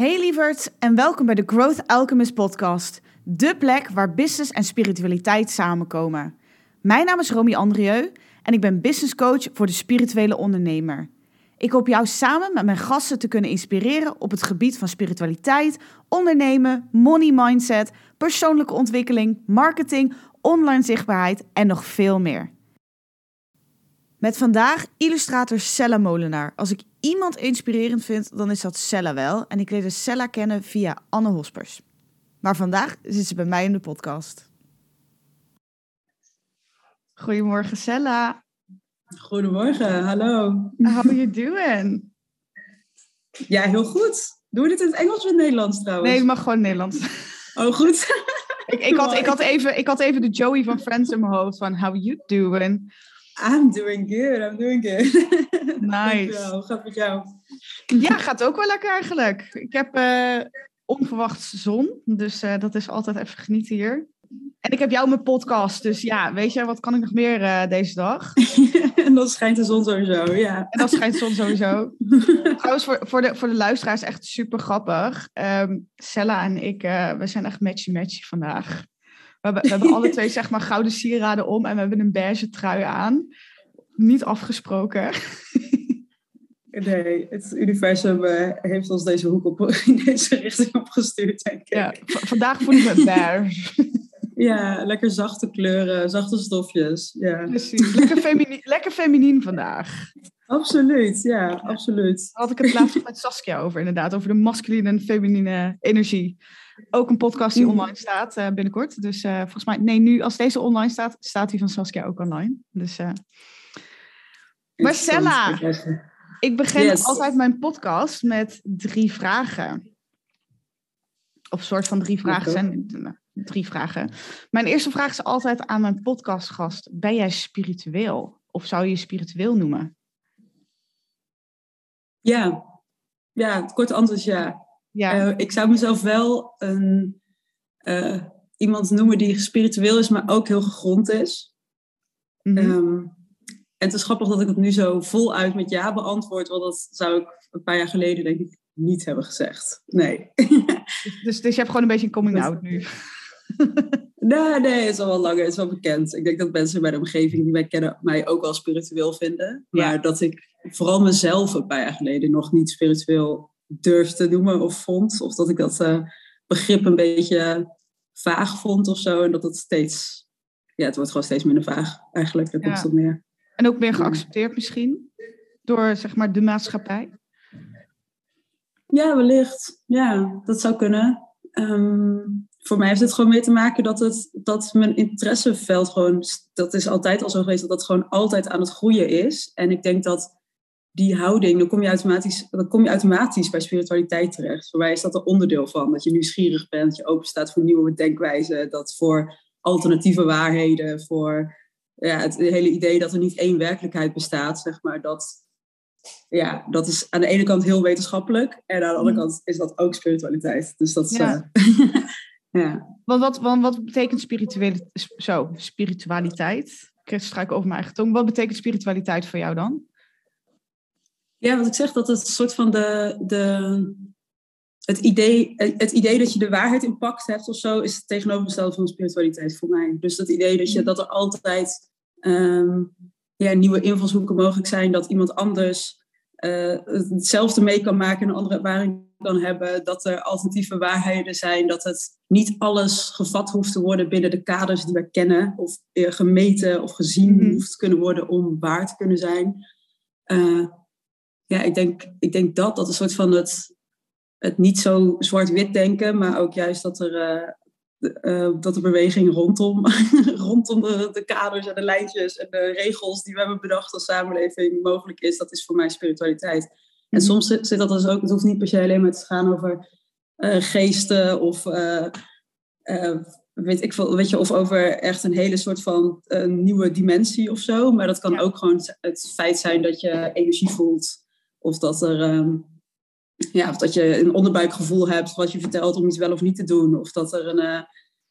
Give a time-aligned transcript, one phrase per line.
[0.00, 3.00] Hey lieverd en welkom bij de Growth Alchemist podcast.
[3.22, 6.34] De plek waar business en spiritualiteit samenkomen.
[6.80, 11.08] Mijn naam is Romy Andrieu en ik ben business coach voor de spirituele ondernemer.
[11.58, 15.78] Ik hoop jou samen met mijn gasten te kunnen inspireren op het gebied van spiritualiteit,
[16.08, 22.50] ondernemen, money mindset, persoonlijke ontwikkeling, marketing, online zichtbaarheid en nog veel meer.
[24.20, 26.52] Met vandaag illustrator Sella Molenaar.
[26.56, 29.46] Als ik iemand inspirerend vind, dan is dat Sella wel.
[29.46, 31.80] En ik leerde Sella kennen via Anne Hospers.
[32.40, 34.50] Maar vandaag zit ze bij mij in de podcast.
[37.14, 38.44] Goedemorgen Sella.
[39.18, 40.50] Goedemorgen, hallo.
[40.76, 42.12] How are you doing?
[43.30, 44.38] Ja, heel goed.
[44.48, 46.10] Doe je dit in het Engels of in het Nederlands trouwens?
[46.10, 46.98] Nee, ik mag gewoon Nederlands.
[47.54, 48.06] Oh, goed.
[48.66, 51.32] ik, ik, had, ik, had even, ik had even de Joey van Friends in mijn
[51.32, 52.92] hoofd van how you doing?
[53.42, 55.08] I'm doing good, I'm doing good.
[55.80, 56.50] Nice.
[56.50, 57.22] Hoe gaat met jou?
[57.86, 59.48] Ja, gaat ook wel lekker eigenlijk.
[59.52, 60.40] Ik heb uh,
[60.84, 64.08] onverwacht zon, dus uh, dat is altijd even genieten hier.
[64.60, 67.40] En ik heb jou mijn podcast, dus ja, weet je, wat kan ik nog meer
[67.40, 68.32] uh, deze dag?
[69.04, 70.56] en dan schijnt de zon sowieso, ja.
[70.70, 71.92] En dan schijnt de zon sowieso.
[72.58, 75.28] Trouwens, voor, voor, de, voor de luisteraars echt super grappig.
[75.32, 76.82] Um, Sella en ik,
[77.18, 78.84] we zijn echt matchy-matchy vandaag.
[79.40, 82.12] We hebben, we hebben alle twee zeg maar gouden sieraden om en we hebben een
[82.12, 83.26] beige trui aan.
[83.94, 85.10] Niet afgesproken.
[86.70, 91.74] Nee, het universum uh, heeft ons deze hoek op, in deze richting opgestuurd, denk ik.
[91.74, 93.90] Ja, vandaag voel ik me beige.
[94.34, 97.16] ja, lekker zachte kleuren, zachte stofjes.
[97.18, 97.44] Ja.
[97.44, 100.12] Precies, lekker, femini lekker feminien vandaag.
[100.50, 102.30] Absoluut, ja, absoluut.
[102.32, 104.14] Daar had ik het laatst met Saskia over, inderdaad.
[104.14, 106.36] Over de masculine en feminine energie.
[106.90, 109.02] Ook een podcast die online staat uh, binnenkort.
[109.02, 112.20] Dus uh, volgens mij, nee, nu als deze online staat, staat die van Saskia ook
[112.20, 112.54] online.
[112.70, 113.10] Dus, uh...
[114.76, 115.58] Marcella,
[116.40, 117.04] ik begin yes.
[117.04, 119.96] altijd mijn podcast met drie vragen.
[121.50, 122.86] Of soort van drie vragen zijn
[123.32, 124.10] drie vragen.
[124.50, 128.40] Mijn eerste vraag is altijd aan mijn podcastgast: Ben jij spiritueel?
[128.50, 129.94] Of zou je je spiritueel noemen?
[132.20, 132.64] Ja,
[133.32, 134.66] ja, het korte antwoord is ja.
[134.90, 135.26] ja.
[135.26, 137.20] Uh, ik zou mezelf wel een,
[137.82, 138.22] uh,
[138.56, 141.54] iemand noemen die spiritueel is, maar ook heel gegrond is.
[142.42, 142.70] Mm -hmm.
[142.70, 143.18] um,
[143.80, 146.88] en het is grappig dat ik het nu zo voluit met ja beantwoord, want dat
[146.90, 149.82] zou ik een paar jaar geleden denk ik niet hebben gezegd.
[149.86, 150.30] Nee.
[151.24, 152.84] dus, dus je hebt gewoon een beetje een coming out nu?
[154.20, 156.14] nee, nee, het is al wel langer, het is wel bekend.
[156.14, 159.66] Ik denk dat mensen bij de omgeving die mij kennen mij ook wel spiritueel vinden.
[159.70, 159.98] Maar ja.
[159.98, 165.20] dat ik vooral mezelf een paar jaar geleden nog niet spiritueel durfde noemen of vond.
[165.20, 166.02] Of dat ik dat uh,
[166.46, 167.74] begrip een beetje
[168.12, 169.22] vaag vond of zo.
[169.22, 170.26] En dat het steeds,
[170.74, 172.50] ja, het wordt gewoon steeds minder vaag eigenlijk.
[172.50, 172.82] Daar komt ja.
[172.82, 173.24] het meer.
[173.56, 175.10] En ook meer geaccepteerd misschien
[175.62, 177.10] door zeg maar de maatschappij?
[178.86, 179.82] Ja, wellicht.
[179.86, 181.28] Ja, dat zou kunnen.
[181.52, 186.24] Um, voor mij heeft het gewoon mee te maken dat, het, dat mijn interesseveld gewoon,
[186.52, 189.50] dat is altijd al zo geweest, dat dat gewoon altijd aan het groeien is.
[189.54, 190.38] En ik denk dat
[190.92, 194.70] die houding, dan kom je automatisch, dan kom je automatisch bij spiritualiteit terecht.
[194.70, 197.52] Voor mij is dat een onderdeel van, dat je nieuwsgierig bent, dat je open staat
[197.52, 201.56] voor nieuwe denkwijzen, dat voor alternatieve waarheden, voor
[201.94, 205.44] ja, het hele idee dat er niet één werkelijkheid bestaat, zeg maar, dat,
[206.28, 209.56] ja, dat is aan de ene kant heel wetenschappelijk en aan de andere kant is
[209.56, 210.74] dat ook spiritualiteit.
[210.76, 211.50] Dus dat is, ja.
[211.52, 211.94] Uh,
[212.50, 212.98] ja.
[213.04, 216.92] Want wat, wat, wat betekent spirituele, zo, spiritualiteit?
[217.04, 218.12] Ik struik over mijn eigen tong.
[218.12, 219.82] Wat betekent spiritualiteit voor jou dan?
[221.38, 223.94] Ja, wat ik zeg, dat het een soort van de, de,
[224.84, 228.06] het, idee, het idee dat je de waarheid in pacht hebt of zo, is het
[228.06, 229.96] tegenovergestelde van spiritualiteit voor mij.
[230.00, 231.90] Dus dat idee dat, je, dat er altijd
[232.20, 232.94] um,
[233.36, 235.99] ja, nieuwe invalshoeken mogelijk zijn, dat iemand anders
[236.40, 241.34] uh, hetzelfde mee kan maken en een andere ervaring kan hebben, dat er alternatieve waarheden
[241.34, 245.54] zijn, dat het niet alles gevat hoeft te worden binnen de kaders die we kennen,
[245.56, 247.52] of gemeten of gezien mm-hmm.
[247.52, 249.66] hoeft te kunnen worden om waar te kunnen zijn.
[250.26, 250.66] Uh,
[251.44, 253.76] ja, ik denk, ik denk dat, dat een soort van het,
[254.38, 257.58] het niet zo zwart-wit denken, maar ook juist dat er,
[258.00, 259.86] de, uh, dat de beweging rondom,
[260.48, 264.04] rondom de, de, kaders en de lijntjes en de regels die we hebben bedacht als
[264.04, 266.62] samenleving mogelijk is, dat is voor mij spiritualiteit.
[266.62, 266.70] En
[267.10, 267.28] mm-hmm.
[267.28, 269.52] soms zit, zit dat dus ook, het hoeft niet per se alleen maar te gaan
[269.52, 269.88] over
[270.36, 271.62] uh, geesten of
[273.54, 277.58] weet ik veel, weet je, of over echt een hele soort van nieuwe dimensie of
[277.58, 277.92] zo.
[277.92, 278.40] Maar dat kan ja.
[278.40, 281.16] ook gewoon het feit zijn dat je energie voelt
[281.58, 282.20] of dat er.
[282.20, 282.79] Um,
[283.52, 286.56] ja, of dat je een onderbuikgevoel hebt wat je vertelt om iets wel of niet
[286.56, 286.98] te doen.
[286.98, 287.82] Of dat, er een, uh,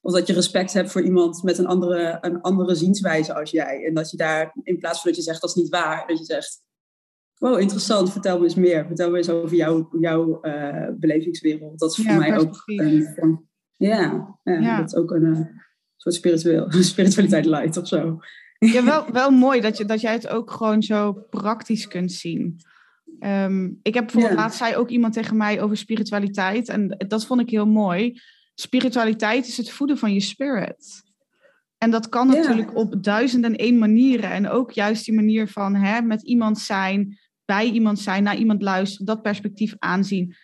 [0.01, 3.85] of dat je respect hebt voor iemand met een andere, een andere zienswijze als jij.
[3.85, 6.17] En dat je daar, in plaats van dat je zegt dat is niet waar, dat
[6.17, 6.61] je zegt
[7.37, 8.85] wow, interessant, vertel me eens meer.
[8.85, 11.79] Vertel me eens over jouw, jouw uh, belevingswereld.
[11.79, 13.47] Dat is voor mij ook een
[13.79, 15.39] ja, ja, dat is ook een uh,
[15.95, 18.19] soort spiritueel, spiritualiteit light of zo.
[18.57, 22.59] Ja, wel, wel mooi dat, je, dat jij het ook gewoon zo praktisch kunt zien.
[23.19, 26.69] Um, ik heb bijvoorbeeld laatst zei ook iemand tegen mij over spiritualiteit.
[26.69, 28.21] En dat vond ik heel mooi.
[28.55, 31.07] Spiritualiteit is het voeden van je spirit.
[31.77, 34.31] En dat kan natuurlijk op duizend en één manieren.
[34.31, 38.61] En ook juist die manier van hè, met iemand zijn, bij iemand zijn, naar iemand
[38.61, 40.35] luisteren, dat perspectief aanzien.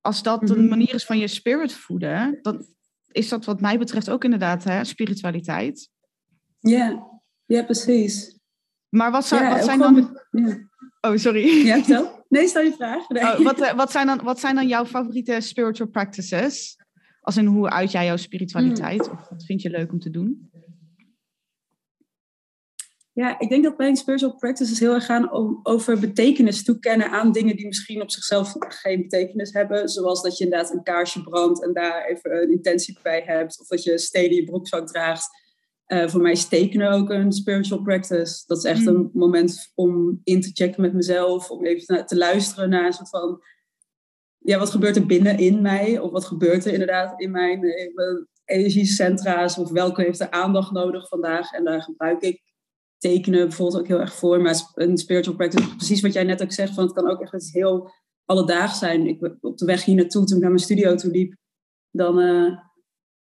[0.00, 2.66] Als dat mm een manier is van je spirit voeden, dan
[3.12, 5.88] is dat wat mij betreft ook inderdaad hè, spiritualiteit.
[6.58, 7.06] Ja,
[7.46, 8.38] ja precies.
[8.88, 10.20] Maar wat, zou, wat zijn dan...
[11.00, 11.66] Oh, sorry.
[11.66, 12.18] Ja, vertel.
[12.30, 13.08] Nee, stel je vraag.
[13.08, 16.76] Oh, wat, eh, wat, zijn dan, wat zijn dan jouw favoriete spiritual practices?
[17.20, 19.06] Als in hoe uit jij jouw spiritualiteit?
[19.06, 19.18] Hmm.
[19.18, 20.50] Of wat vind je leuk om te doen?
[23.12, 25.30] Ja, ik denk dat mijn spiritual practices heel erg gaan
[25.62, 29.88] over betekenis toekennen aan dingen die misschien op zichzelf geen betekenis hebben.
[29.88, 33.60] Zoals dat je inderdaad een kaarsje brandt en daar even een intentie bij hebt.
[33.60, 35.28] Of dat je steden in je broekzak draagt.
[35.92, 38.42] Uh, voor mij is tekenen ook een spiritual practice.
[38.46, 38.96] Dat is echt hmm.
[38.96, 41.50] een moment om in te checken met mezelf.
[41.50, 43.42] Om even te luisteren naar een soort van...
[44.38, 45.98] Ja, wat gebeurt er binnenin mij?
[45.98, 49.58] Of wat gebeurt er inderdaad in mijn, in mijn energiecentra's?
[49.58, 51.52] Of welke heeft er aandacht nodig vandaag?
[51.52, 52.42] En daar gebruik ik
[52.98, 54.40] tekenen bijvoorbeeld ook heel erg voor.
[54.40, 57.34] Maar een spiritual practice, precies wat jij net ook zegt, van het kan ook echt
[57.34, 57.90] iets heel
[58.24, 59.06] alledaags zijn.
[59.06, 61.36] Ik, op de weg hier naartoe, toen ik naar mijn studio toe liep,
[61.90, 62.58] dan uh,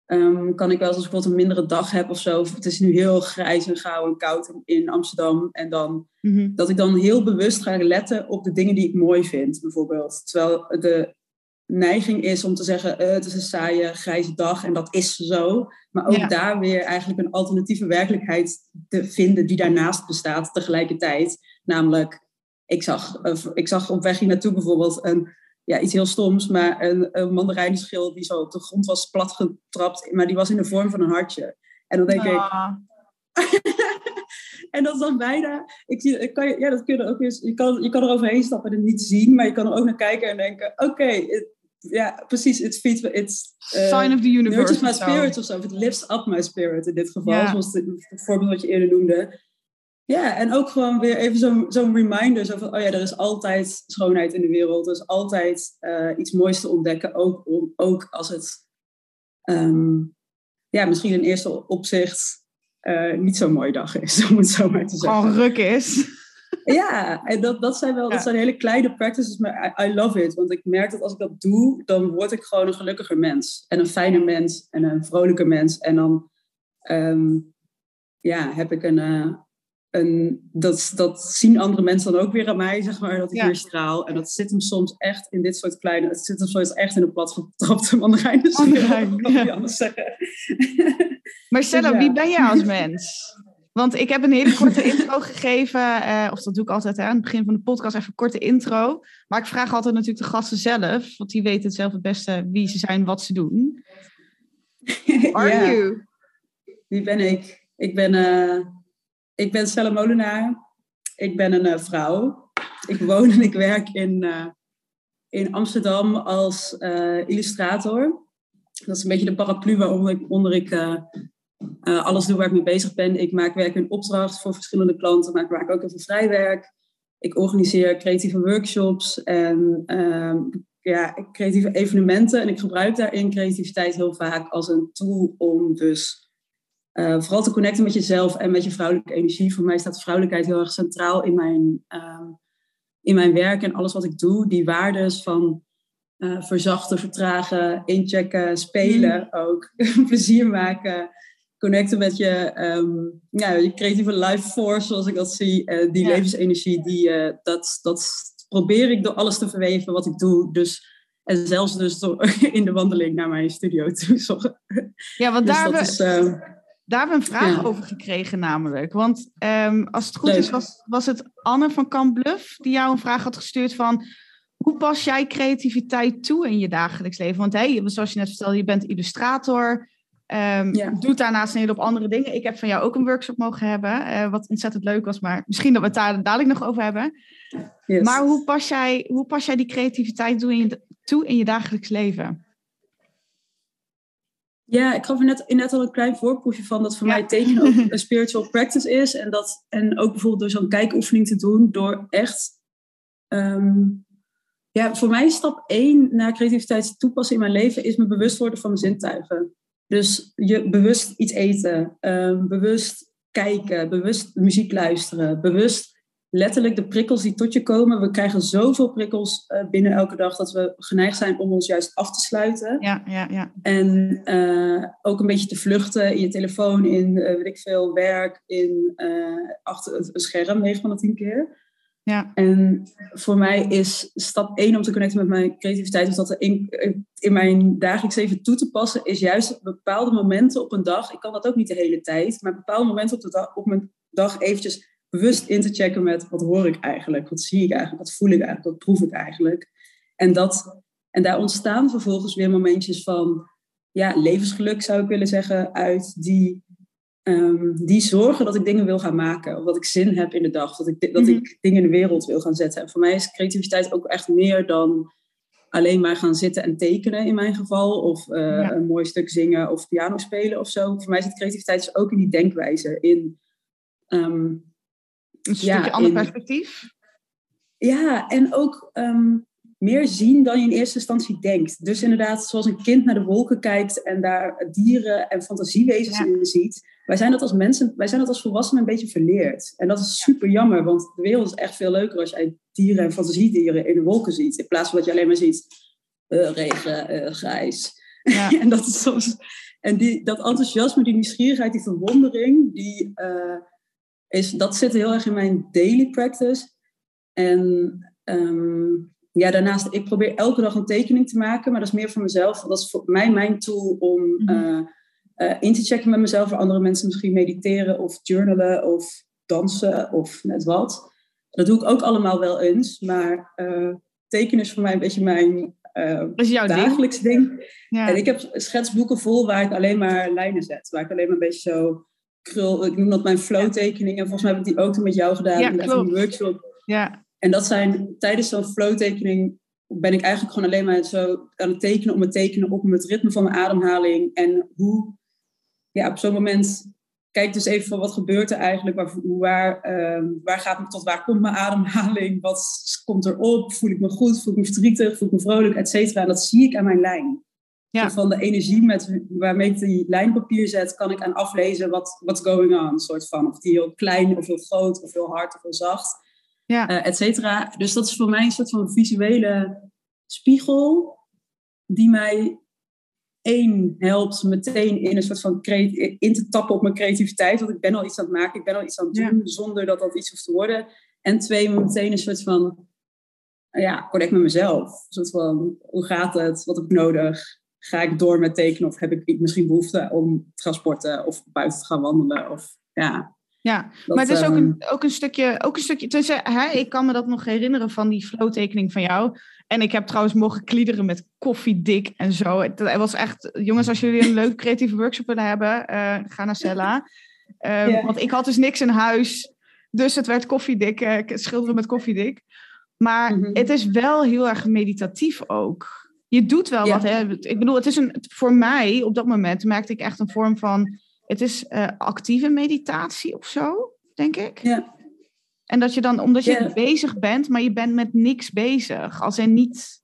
[0.08, 2.40] um, kan ik wel eens als ik bijvoorbeeld een mindere dag heb of zo.
[2.40, 5.50] Of het is nu heel grijs en gauw en koud in Amsterdam.
[5.52, 6.56] En dan, mhm.
[6.56, 10.22] dat ik dan heel bewust ga letten op de dingen die ik mooi vind, bijvoorbeeld.
[10.26, 11.16] Terwijl de
[11.66, 15.16] neiging is om te zeggen, uh, het is een saaie, grijze dag en dat is
[15.16, 15.68] zo.
[15.92, 21.38] Maar ook daar weer eigenlijk een alternatieve werkelijkheid te vinden die daarnaast bestaat tegelijkertijd.
[21.64, 22.20] Namelijk,
[22.66, 25.30] ik zag, uh, ik zag op weg hier naartoe bijvoorbeeld een,
[25.66, 30.12] ja, iets heel stoms, maar een, een mandarijnenschil die zo op de grond was platgetrapt,
[30.12, 31.56] maar die was in de vorm van een hartje.
[31.88, 32.32] En dan denk ik...
[32.32, 32.72] Ah.
[34.76, 35.66] En dat is dan bijna.
[35.86, 37.40] Ik zie, kan je, ja, dat kun je ook eens.
[37.42, 39.74] Je kan, je kan er overheen stappen en het niet zien, maar je kan er
[39.74, 41.26] ook naar kijken en denken: oké,
[41.78, 42.60] ja, precies.
[42.60, 44.84] It feeds, it's, uh, Sign of the universe.
[44.84, 45.58] my spirit of zo.
[45.58, 47.48] It lifts up my spirit in dit geval.
[47.48, 49.40] Zoals het, voorbeeld wat je eerder noemde.
[50.06, 52.46] Ja, en ook gewoon weer even zo'n zo'n reminder.
[52.46, 54.88] Zo van, oh ja, er is altijd schoonheid in de wereld.
[54.88, 57.16] Er is altijd uh, iets moois te ontdekken.
[57.16, 58.68] Ook, om, ook als het
[59.44, 60.16] um,
[60.70, 62.44] ja, misschien in eerste opzicht
[62.82, 64.26] uh, niet zo'n mooie dag is.
[64.30, 65.22] Om het zo maar te zeggen.
[65.22, 65.94] Gewoon ruk is.
[66.64, 70.24] Ja, en dat, dat zijn wel dat zijn hele kleine practices, maar I, I, love
[70.24, 70.34] it.
[70.34, 73.66] Want ik merk dat als ik dat doe, dan word ik gewoon een gelukkiger mens.
[73.68, 75.78] En een fijner mens en een vrolijker mens.
[75.78, 76.30] En dan
[76.92, 77.54] um,
[78.20, 79.36] ja, heb ik een, uh,
[79.96, 83.42] een dat, dat zien andere mensen dan ook weer aan mij, zeg maar, dat ik
[83.42, 84.08] weer straal.
[84.08, 86.96] En dat zit hem soms echt in dit soort kleine, het zit hem soms echt
[86.96, 88.42] in een platgetrapte mandarijn.
[88.52, 89.54] Mandarijn, kan ja.
[89.54, 90.04] anders zeggen.
[91.50, 91.98] Marcella, ja.
[91.98, 93.34] wie ben jij als mens?
[93.72, 97.04] Want ik heb een hele korte intro gegeven, uh, of dat doe ik altijd hè,
[97.04, 99.00] aan het begin van de podcast, even een korte intro.
[99.28, 102.50] Maar ik vraag altijd natuurlijk de gasten zelf, want die weten het zelf het beste
[102.52, 103.84] wie ze zijn, wat ze doen.
[105.32, 105.72] Are ja.
[105.72, 106.06] you?
[106.88, 107.68] Wie ben ik?
[107.76, 108.66] Ik ben, uh,
[109.36, 110.74] ik ben Stella Molenaar.
[111.16, 112.52] Ik ben een uh, vrouw.
[112.88, 114.26] Ik woon en ik werk in,
[115.30, 116.74] in Amsterdam als
[117.26, 118.28] illustrator.
[118.86, 120.74] Dat is een beetje de paraplu waaronder ik, onder ik
[121.82, 123.20] alles doe waar ik mee bezig ben.
[123.20, 126.74] Ik maak werk in opdracht voor verschillende klanten, maar ik maak ook even vrijwerk.
[127.20, 130.36] Ik organiseer creatieve workshops en uh,
[130.82, 132.42] ja, creatieve evenementen.
[132.42, 136.25] En ik gebruik daarin creativiteit heel vaak als een tool om dus
[137.00, 139.54] uh, vooral te connecten met jezelf en met je vrouwelijke energie.
[139.54, 142.28] Voor mij staat vrouwelijkheid heel erg centraal in mijn, ehm,
[143.02, 144.48] in mijn werk en alles wat ik doe.
[144.48, 145.64] Die waardes van
[146.18, 149.40] uh, verzachten, vertragen, inchecken, spelen mm.
[149.40, 149.74] ook,
[150.08, 151.10] plezier maken
[151.58, 155.72] connecten met je, um, ja, je creatieve life force, zoals ik dat zie.
[155.72, 157.10] Uh, die levensenergie, die,
[157.44, 158.14] dat, dat
[158.48, 160.54] probeer ik door alles te verweven wat ik doe.
[160.54, 160.86] Dus,
[161.24, 164.18] en zelfs dus door, in de wandeling naar mijn studio toe.
[165.18, 166.55] Ja, want dus daar, is, uh,
[166.86, 168.94] daar hebben we een vraag over gekregen namelijk.
[168.94, 170.38] Want um, als het goed Leuk.
[170.38, 174.04] is, was, was het Anne van Kamp Bluff die jou een vraag had gestuurd van...
[174.56, 177.38] Hoe pas jij creativiteit toe in je dagelijks leven?
[177.38, 179.94] Want hey, zoals je net vertelde, je bent illustrator...
[180.28, 180.92] Um, ja.
[181.00, 182.36] Doet daarnaast een hele hoop andere dingen.
[182.36, 185.44] Ik heb van jou ook een workshop mogen hebben, uh, wat ontzettend leuk was, maar
[185.46, 187.14] misschien dat we het daar dadelijk nog over hebben.
[187.86, 188.04] Yes.
[188.04, 191.46] Maar hoe pas, jij, hoe pas jij die creativiteit toe in je, toe in je
[191.46, 192.45] dagelijks leven?
[194.66, 197.14] Ja, ik gaf er net, net al een klein voorproefje van dat voor ja.
[197.14, 199.16] mij tekenen ook een spiritual practice is.
[199.16, 202.52] En, dat, en ook bijvoorbeeld door zo'n kijkoefening te doen, door echt
[203.28, 203.84] ehm,
[204.72, 208.60] ja, voor mij stap één naar creativiteit toepassen in mijn leven is me bewust worden
[208.60, 209.56] van mijn zintuigen.
[209.88, 215.95] Dus je bewust iets eten, ehm, bewust kijken, bewust muziek luisteren, bewust
[216.36, 218.02] letterlijk de prikkels die tot je komen.
[218.02, 221.96] We krijgen zoveel prikkels uh, binnen elke dag dat we geneigd zijn om ons juist
[221.96, 222.78] af te sluiten.
[222.80, 223.52] Ja, ja, ja.
[223.62, 227.94] En uh, ook een beetje te vluchten in je telefoon, in uh, weet ik veel,
[227.94, 228.94] werk, in
[229.64, 231.64] achter het scherm 9 van de 10 keer.
[232.04, 232.32] Ja.
[232.34, 236.68] En voor mij is stap 1 om te connecten met mijn creativiteit, of dat in,
[237.20, 241.12] in mijn dagelijks leven toe te passen, is juist bepaalde momenten op een dag.
[241.12, 243.66] Ik kan dat ook niet de hele tijd, maar bepaalde momenten op, de dag, op
[243.66, 247.72] mijn dag eventjes bewust in te checken met wat hoor ik eigenlijk, wat zie ik
[247.72, 249.70] eigenlijk, wat voel ik eigenlijk, wat proef ik eigenlijk.
[250.16, 253.50] En, dat, en daar ontstaan vervolgens weer momentjes van
[253.92, 256.64] ja, levensgeluk zou ik willen zeggen, uit die,
[257.24, 259.58] um, die zorgen dat ik dingen wil gaan maken.
[259.58, 261.36] Of dat ik zin heb in de dag, dat ik, dat mm -hmm.
[261.36, 262.82] ik dingen in de wereld wil gaan zetten.
[262.82, 265.14] En voor mij is creativiteit ook echt meer dan
[265.70, 268.02] alleen maar gaan zitten en tekenen in mijn geval.
[268.02, 268.72] Of uh, ja.
[268.72, 271.00] een mooi stuk zingen of piano spelen of zo.
[271.00, 272.98] Voor mij zit creativiteit dus ook in die denkwijze.
[273.00, 273.40] In
[274.08, 274.74] um,
[275.48, 276.84] een stukje ja, ander in, perspectief?
[277.78, 279.46] Ja, en ook um,
[279.78, 281.86] meer zien dan je in eerste instantie denkt.
[281.86, 286.26] Dus inderdaad, zoals een kind naar de wolken kijkt en daar dieren en fantasiewezens ja.
[286.26, 286.94] in ziet.
[287.06, 289.74] Wij zijn dat als mensen, wij zijn dat als volwassenen een beetje verleerd.
[289.78, 293.04] En dat is super jammer, want de wereld is echt veel leuker als jij dieren
[293.04, 294.58] en fantasiedieren in de wolken ziet.
[294.58, 295.68] In plaats van dat je alleen maar ziet
[296.28, 297.94] uh, regen, uh, grijs.
[298.24, 298.52] Ja.
[298.62, 299.38] en dat is soms.
[299.80, 303.12] En die, dat enthousiasme, die nieuwsgierigheid, die verwondering, die.
[303.16, 303.56] Uh,
[304.28, 306.68] is, dat zit heel erg in mijn daily practice.
[307.34, 311.96] En um, ja, daarnaast, ik probeer elke dag een tekening te maken, maar dat is
[311.96, 312.62] meer voor mezelf.
[312.62, 314.88] Dat is voor mij mijn tool om mm -hmm.
[315.38, 319.24] uh, uh, in te checken met mezelf, waar andere mensen misschien mediteren of journalen of
[319.46, 321.14] dansen of net wat.
[321.50, 323.96] Dat doe ik ook allemaal wel eens, maar uh,
[324.28, 325.76] tekenen is voor mij een beetje mijn
[326.36, 327.48] is jouw dagelijks ding.
[327.48, 327.86] ding.
[327.90, 328.10] Ja.
[328.10, 331.34] En ik heb schetsboeken vol waar ik alleen maar lijnen zet, waar ik alleen maar
[331.34, 332.06] een beetje zo
[332.52, 334.28] krul, ik noem dat mijn flow-tekeningen.
[334.28, 336.82] Volgens mij heb ik die ook toen met jou gedaan ja, in die workshop.
[336.86, 337.26] Ja.
[337.40, 341.80] En dat zijn tijdens zo'n flow-tekening ben ik eigenlijk gewoon alleen maar zo aan het
[341.80, 344.34] tekenen om het tekenen op het ritme van mijn ademhaling.
[344.34, 345.16] En hoe,
[345.92, 346.94] ja, op zo'n moment
[347.32, 351.24] kijk dus even van wat gebeurt er eigenlijk, waar, waar, uh, waar gaat tot waar
[351.24, 355.28] komt mijn ademhaling, wat komt erop, voel ik me goed, voel ik me verdrietig, voel
[355.28, 356.22] ik me vrolijk, et cetera.
[356.22, 357.44] En dat zie ik aan mijn lijn.
[357.96, 358.12] Ja.
[358.12, 362.42] Van de energie met, waarmee ik die lijnpapier zet, kan ik aan aflezen wat what's
[362.42, 363.48] going on, soort van.
[363.48, 366.16] Of die heel klein of heel groot of heel hard of heel zacht,
[366.66, 366.90] ja.
[366.90, 367.74] uh, et cetera.
[367.78, 369.82] Dus dat is voor mij een soort van visuele
[370.26, 371.18] spiegel
[371.86, 372.60] die mij
[373.42, 375.62] één helpt meteen in een soort van
[376.20, 377.60] in te tappen op mijn creativiteit.
[377.60, 379.38] Want ik ben al iets aan het maken, ik ben al iets aan het doen,
[379.38, 379.46] ja.
[379.46, 380.88] zonder dat dat iets hoeft te worden.
[381.22, 382.88] En twee, meteen een soort van
[383.72, 384.90] ja, connect met mezelf.
[384.92, 386.64] Een soort van, hoe gaat het?
[386.64, 387.64] Wat heb ik nodig?
[387.86, 391.44] Ga ik door met tekenen of heb ik misschien behoefte om te gaan sporten of
[391.46, 392.52] buiten te gaan wandelen?
[392.52, 396.08] Of, ja, ja, dat, maar het is ook een, ook een stukje, ook een stukje
[396.08, 399.38] tussen, hè, ik kan me dat nog herinneren van die flowtekening van jou.
[399.68, 402.60] En ik heb trouwens mogen kliederen met koffiedik en zo.
[402.60, 406.46] Het, het, was echt, jongens, als jullie een leuke creatieve workshop willen hebben, uh, ga
[406.46, 407.04] naar Cella.
[407.60, 408.06] Uh, yeah.
[408.06, 409.54] Want ik had dus niks in huis,
[409.90, 412.42] dus het werd koffiedik, uh, schilderen met koffiedik.
[412.98, 413.56] Maar mm -hmm.
[413.56, 416.94] het is wel heel erg meditatief ook je doet wel ja.
[416.94, 417.04] wat.
[417.04, 417.30] Hè?
[417.30, 420.58] Ik bedoel, het is een, voor mij op dat moment merkte ik echt een vorm
[420.58, 421.00] van.
[421.26, 424.62] Het is uh, actieve meditatie of zo, denk ik.
[424.62, 424.96] Ja.
[425.66, 426.74] En dat je dan, omdat je ja.
[426.74, 429.22] bezig bent, maar je bent met niks bezig.
[429.22, 430.04] Als er niet.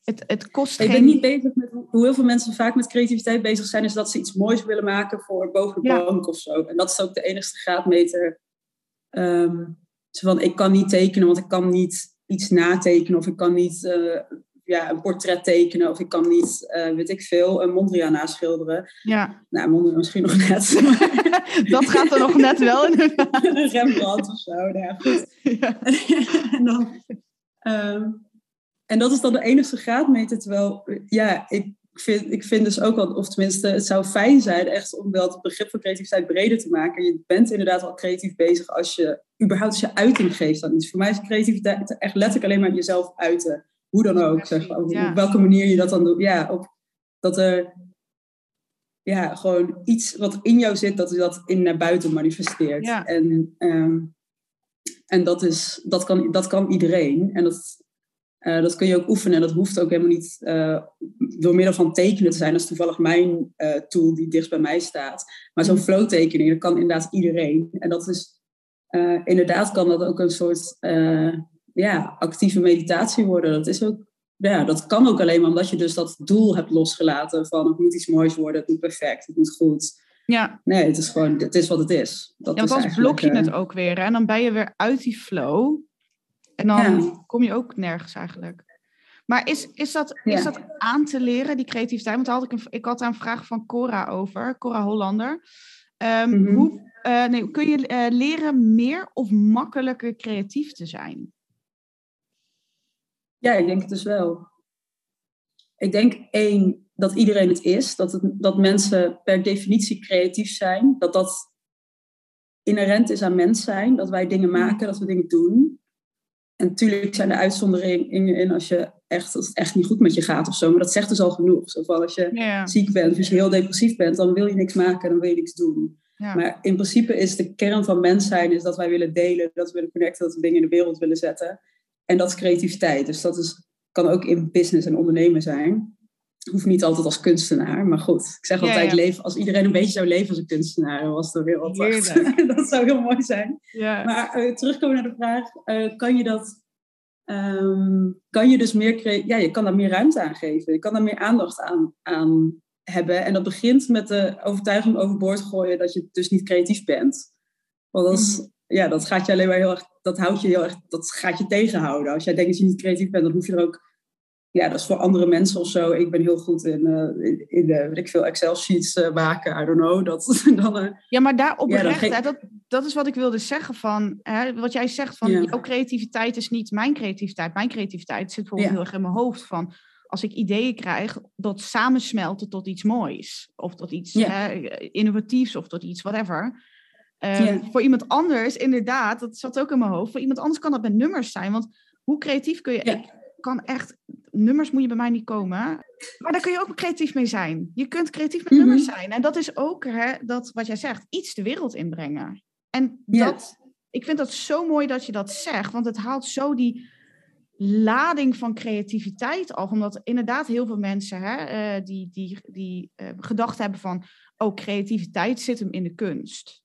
[0.00, 0.94] Het, het kost ik geen.
[0.94, 4.10] ben niet bezig met hoe heel veel mensen vaak met creativiteit bezig zijn, is dat
[4.10, 6.04] ze iets moois willen maken voor boven de Ja.
[6.04, 6.62] bank of zo.
[6.62, 8.40] En dat is ook de enigste graadmeter.
[9.10, 9.78] Um,
[10.10, 13.54] zo van, ik kan niet tekenen, want ik kan niet iets natekenen of ik kan
[13.54, 14.20] niet uh,
[14.70, 18.90] ja, een portret tekenen of ik kan niet, uh, weet ik veel, een Mondriaan naschilderen.
[19.02, 19.44] Ja.
[19.48, 20.82] Nou, Mondriaan misschien nog net.
[21.76, 23.00] dat gaat er nog net wel in.
[23.42, 25.26] een Rembrandt of zo, nou ja, goed.
[25.42, 25.82] Ja.
[26.56, 27.02] en, dan,
[27.66, 28.26] um,
[28.86, 32.96] en dat is dan de enige graadmeter, terwijl, ja, ik vind, ik vind dus ook
[32.96, 36.58] wel, of tenminste, het zou fijn zijn echt om wel het begrip van creativiteit breder
[36.58, 37.04] te maken.
[37.04, 40.90] Je bent inderdaad al creatief bezig als je überhaupt als je uiting geeft aan iets.
[40.90, 44.78] Voor mij is creativiteit echt letterlijk alleen maar jezelf uiten hoe dan ook, zeg maar.
[44.82, 45.14] Op Ja.
[45.14, 46.20] welke manier je dat dan doet.
[46.20, 46.74] Ja, op,
[47.18, 47.74] dat er
[49.02, 52.86] ja, gewoon iets wat in jou zit, dat je dat in naar buiten manifesteert.
[52.86, 53.04] Ja.
[53.06, 53.98] En, ehm,
[55.06, 57.30] en dat, is, dat, kan, dat kan iedereen.
[57.32, 57.84] En dat,
[58.38, 59.34] eh, dat kun je ook oefenen.
[59.36, 60.82] En dat hoeft ook helemaal niet eh,
[61.38, 62.52] door middel van tekenen te zijn.
[62.52, 65.24] Dat is toevallig mijn eh, tool die dichtst bij mij staat.
[65.54, 65.80] Maar zo'n Mm.
[65.82, 67.68] flow tekening, dat kan inderdaad iedereen.
[67.78, 68.38] En dat is,
[69.24, 70.76] inderdaad kan dat ook een soort...
[71.82, 73.52] eh, ja, actieve meditatie worden.
[73.52, 73.96] Dat, is ook,
[74.36, 77.78] ja, dat kan ook alleen maar omdat je dus dat doel hebt losgelaten van het
[77.78, 80.08] moet iets moois worden, het moet perfect, het moet goed.
[80.26, 80.60] Ja.
[80.64, 82.34] Nee, het is gewoon, het is wat het is.
[82.38, 83.98] Dat ja, want anders blok je eigenlijk, het ook weer.
[83.98, 85.78] hè, En dan ben je weer uit die flow.
[86.54, 87.24] En dan Ja.
[87.26, 88.64] kom je ook nergens eigenlijk.
[89.26, 92.14] Maar is, is, dat, is dat aan te leren, die creativiteit?
[92.16, 95.48] Want had ik, een, ik had daar een vraag van Cora over, Cora Hollander.
[95.96, 96.54] Ehm, Mhm.
[96.54, 101.32] hoe, eh, nee, kun je eh, leren meer of makkelijker creatief te zijn?
[103.40, 104.48] Ja, ik denk het dus wel.
[105.76, 107.96] Ik denk één, dat iedereen het is.
[107.96, 110.96] Dat, het, dat mensen per definitie creatief zijn.
[110.98, 111.52] Dat dat
[112.62, 113.96] inherent is aan mens zijn.
[113.96, 115.80] Dat wij dingen maken, dat we dingen doen.
[116.56, 120.14] En natuurlijk zijn er uitzonderingen in als, je echt, als het echt niet goed met
[120.14, 120.70] je gaat of zo.
[120.70, 121.70] Maar dat zegt dus al genoeg.
[121.70, 122.66] Zo van als je Ja.
[122.66, 125.28] ziek bent of als je heel depressief bent, dan wil je niks maken, dan wil
[125.28, 125.98] je niks doen.
[126.14, 126.34] ja.
[126.34, 129.66] Maar in principe is de kern van mens zijn is dat wij willen delen, dat
[129.66, 131.60] we willen connecten, dat we dingen in de wereld willen zetten.
[132.10, 133.06] En dat is creativiteit.
[133.06, 135.98] Dus dat is, kan ook in business en ondernemen zijn.
[136.50, 138.36] Hoeft niet altijd als kunstenaar, maar goed.
[138.38, 138.96] Ik zeg altijd, ja.
[138.96, 142.12] leven, als iedereen een beetje zou leven als een kunstenaar, dan was de wereld echt-
[142.12, 142.46] Heerlijk.
[142.56, 143.58] dat zou heel mooi zijn.
[143.60, 144.04] ja.
[144.04, 146.62] Maar eh, terugkomen naar de vraag, eh, kan je dat,
[147.24, 150.72] ehm, kan je dus meer, ja, je kan daar meer ruimte aan geven.
[150.72, 153.24] Je kan daar meer aandacht aan, aan hebben.
[153.24, 157.32] En dat begint met de overtuiging overboord gooien dat je dus niet creatief bent.
[157.90, 160.64] Want dat, is, ja, dat gaat je alleen maar heel erg, dat houdt je heel
[160.64, 162.12] erg, dat gaat je tegenhouden.
[162.12, 163.88] Als jij denkt dat je niet creatief bent, dan hoef je er ook,
[164.50, 165.90] ja, dat is voor andere mensen of zo.
[165.90, 169.62] Ik ben heel goed in, eh, in, in de, weet ik veel, Excel-sheets eh, maken,
[169.62, 170.04] I don't know.
[170.04, 172.36] Dat, dan, eh, Ja, maar daar Ja, oprecht, hè, dat,
[172.68, 175.40] dat is wat ik wilde zeggen van, hè, wat jij zegt van, Ja.
[175.40, 177.54] jouw creativiteit is niet mijn creativiteit.
[177.54, 178.74] Mijn creativiteit zit bijvoorbeeld Ja.
[178.76, 179.72] heel erg in mijn hoofd van,
[180.06, 183.50] als ik ideeën krijg, dat samensmelten tot iets moois.
[183.56, 184.28] Of tot iets Ja.
[184.30, 184.52] hè,
[184.90, 186.62] innovatiefs of tot iets whatever.
[187.20, 187.60] Eh, Ja.
[187.70, 190.82] Voor iemand anders, inderdaad, dat zat ook in mijn hoofd, voor iemand anders kan dat
[190.82, 191.52] met nummers zijn.
[191.52, 191.66] Want
[192.04, 192.92] hoe creatief kun je, Ja.
[192.96, 193.96] ik kan echt,
[194.30, 195.58] nummers moet je bij mij niet komen.
[196.18, 197.70] Maar daar kun je ook creatief mee zijn.
[197.74, 198.58] Je kunt creatief met Mhm.
[198.60, 199.10] nummers zijn.
[199.10, 202.42] En dat is ook hè, dat, wat jij zegt, iets de wereld inbrengen.
[202.70, 203.24] En Ja.
[203.24, 203.56] dat,
[203.90, 206.88] ik vind dat zo mooi dat je dat zegt, want het haalt zo die
[207.62, 209.70] lading van creativiteit af.
[209.70, 214.02] Omdat inderdaad heel veel mensen hè, eh, die, die, die eh, gedacht hebben van,
[214.36, 216.59] oh, creativiteit zit hem in de kunst.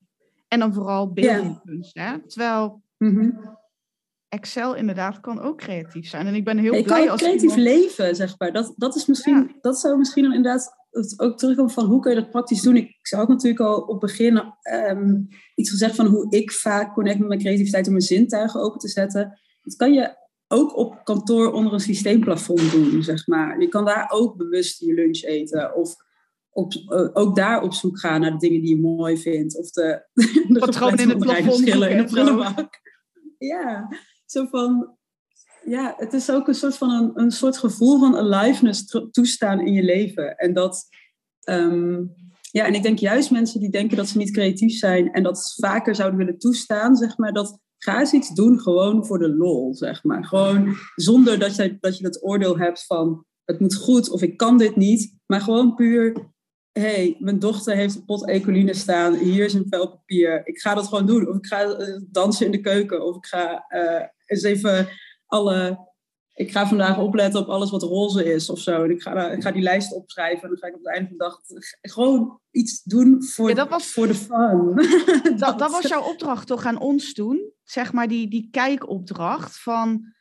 [0.48, 1.94] En dan vooral beeldende kunst.
[1.94, 2.18] Hè?
[2.26, 3.30] Terwijl mhm.
[4.28, 6.26] Excel inderdaad kan ook creatief zijn.
[6.26, 8.52] En ik ben heel Ja, je blij kan ook als creatief iemand- leven, zeg maar.
[8.52, 10.74] Dat, dat, is misschien, dat zou misschien inderdaad
[11.16, 12.76] ook terugkomen van hoe kun je dat praktisch doen.
[12.76, 15.22] Ik, ik had natuurlijk al op het begin ehm,
[15.54, 18.88] iets gezegd van hoe ik vaak connect met mijn creativiteit om mijn zintuigen open te
[18.88, 19.40] zetten.
[19.62, 20.16] Dat kan je
[20.48, 23.60] ook op kantoor onder een systeemplafond doen, zeg maar.
[23.60, 25.96] Je kan daar ook bewust je lunch eten of
[26.56, 29.58] op, eh, ook daar op zoek gaan naar de dingen die je mooi vindt.
[29.58, 30.08] Of de,
[30.48, 32.80] de Patronen in het plafond in de prullenbak.
[33.38, 33.88] Ja,
[34.26, 34.96] zo van
[35.64, 39.72] ja, het is ook een soort van een, een soort gevoel van aliveness toestaan in
[39.72, 40.36] je leven.
[40.36, 40.88] En dat,
[41.40, 42.04] ehm,
[42.50, 45.54] ja, en ik denk juist mensen die denken dat ze niet creatief zijn en dat
[45.56, 49.74] vaker zouden willen toestaan, zeg maar, dat ga eens iets doen gewoon voor de lol,
[49.74, 50.24] zeg maar.
[50.24, 54.36] Gewoon zonder dat je, dat je het oordeel hebt van het moet goed of ik
[54.36, 56.34] kan dit niet, maar gewoon puur.
[56.80, 59.14] Hey, mijn dochter heeft een pot ecoline staan.
[59.14, 60.46] Hier is een vel papier.
[60.46, 61.28] Ik ga dat gewoon doen.
[61.28, 63.04] Of ik ga eh, dansen in de keuken.
[63.06, 64.88] Of ik ga eh, eens even
[65.26, 65.84] alle.
[66.34, 68.84] Ik ga vandaag opletten op alles wat roze is of zo.
[68.84, 70.42] En ik ga, ik ga die lijst opschrijven.
[70.42, 71.40] En dan ga ik op het einde van de dag
[71.80, 74.74] gewoon iets doen voor, Ja, dat was- voor de fun.
[75.38, 77.52] Dat, dat was jouw opdracht toch aan ons toen?
[77.64, 80.14] Zeg maar die, die kijkopdracht van...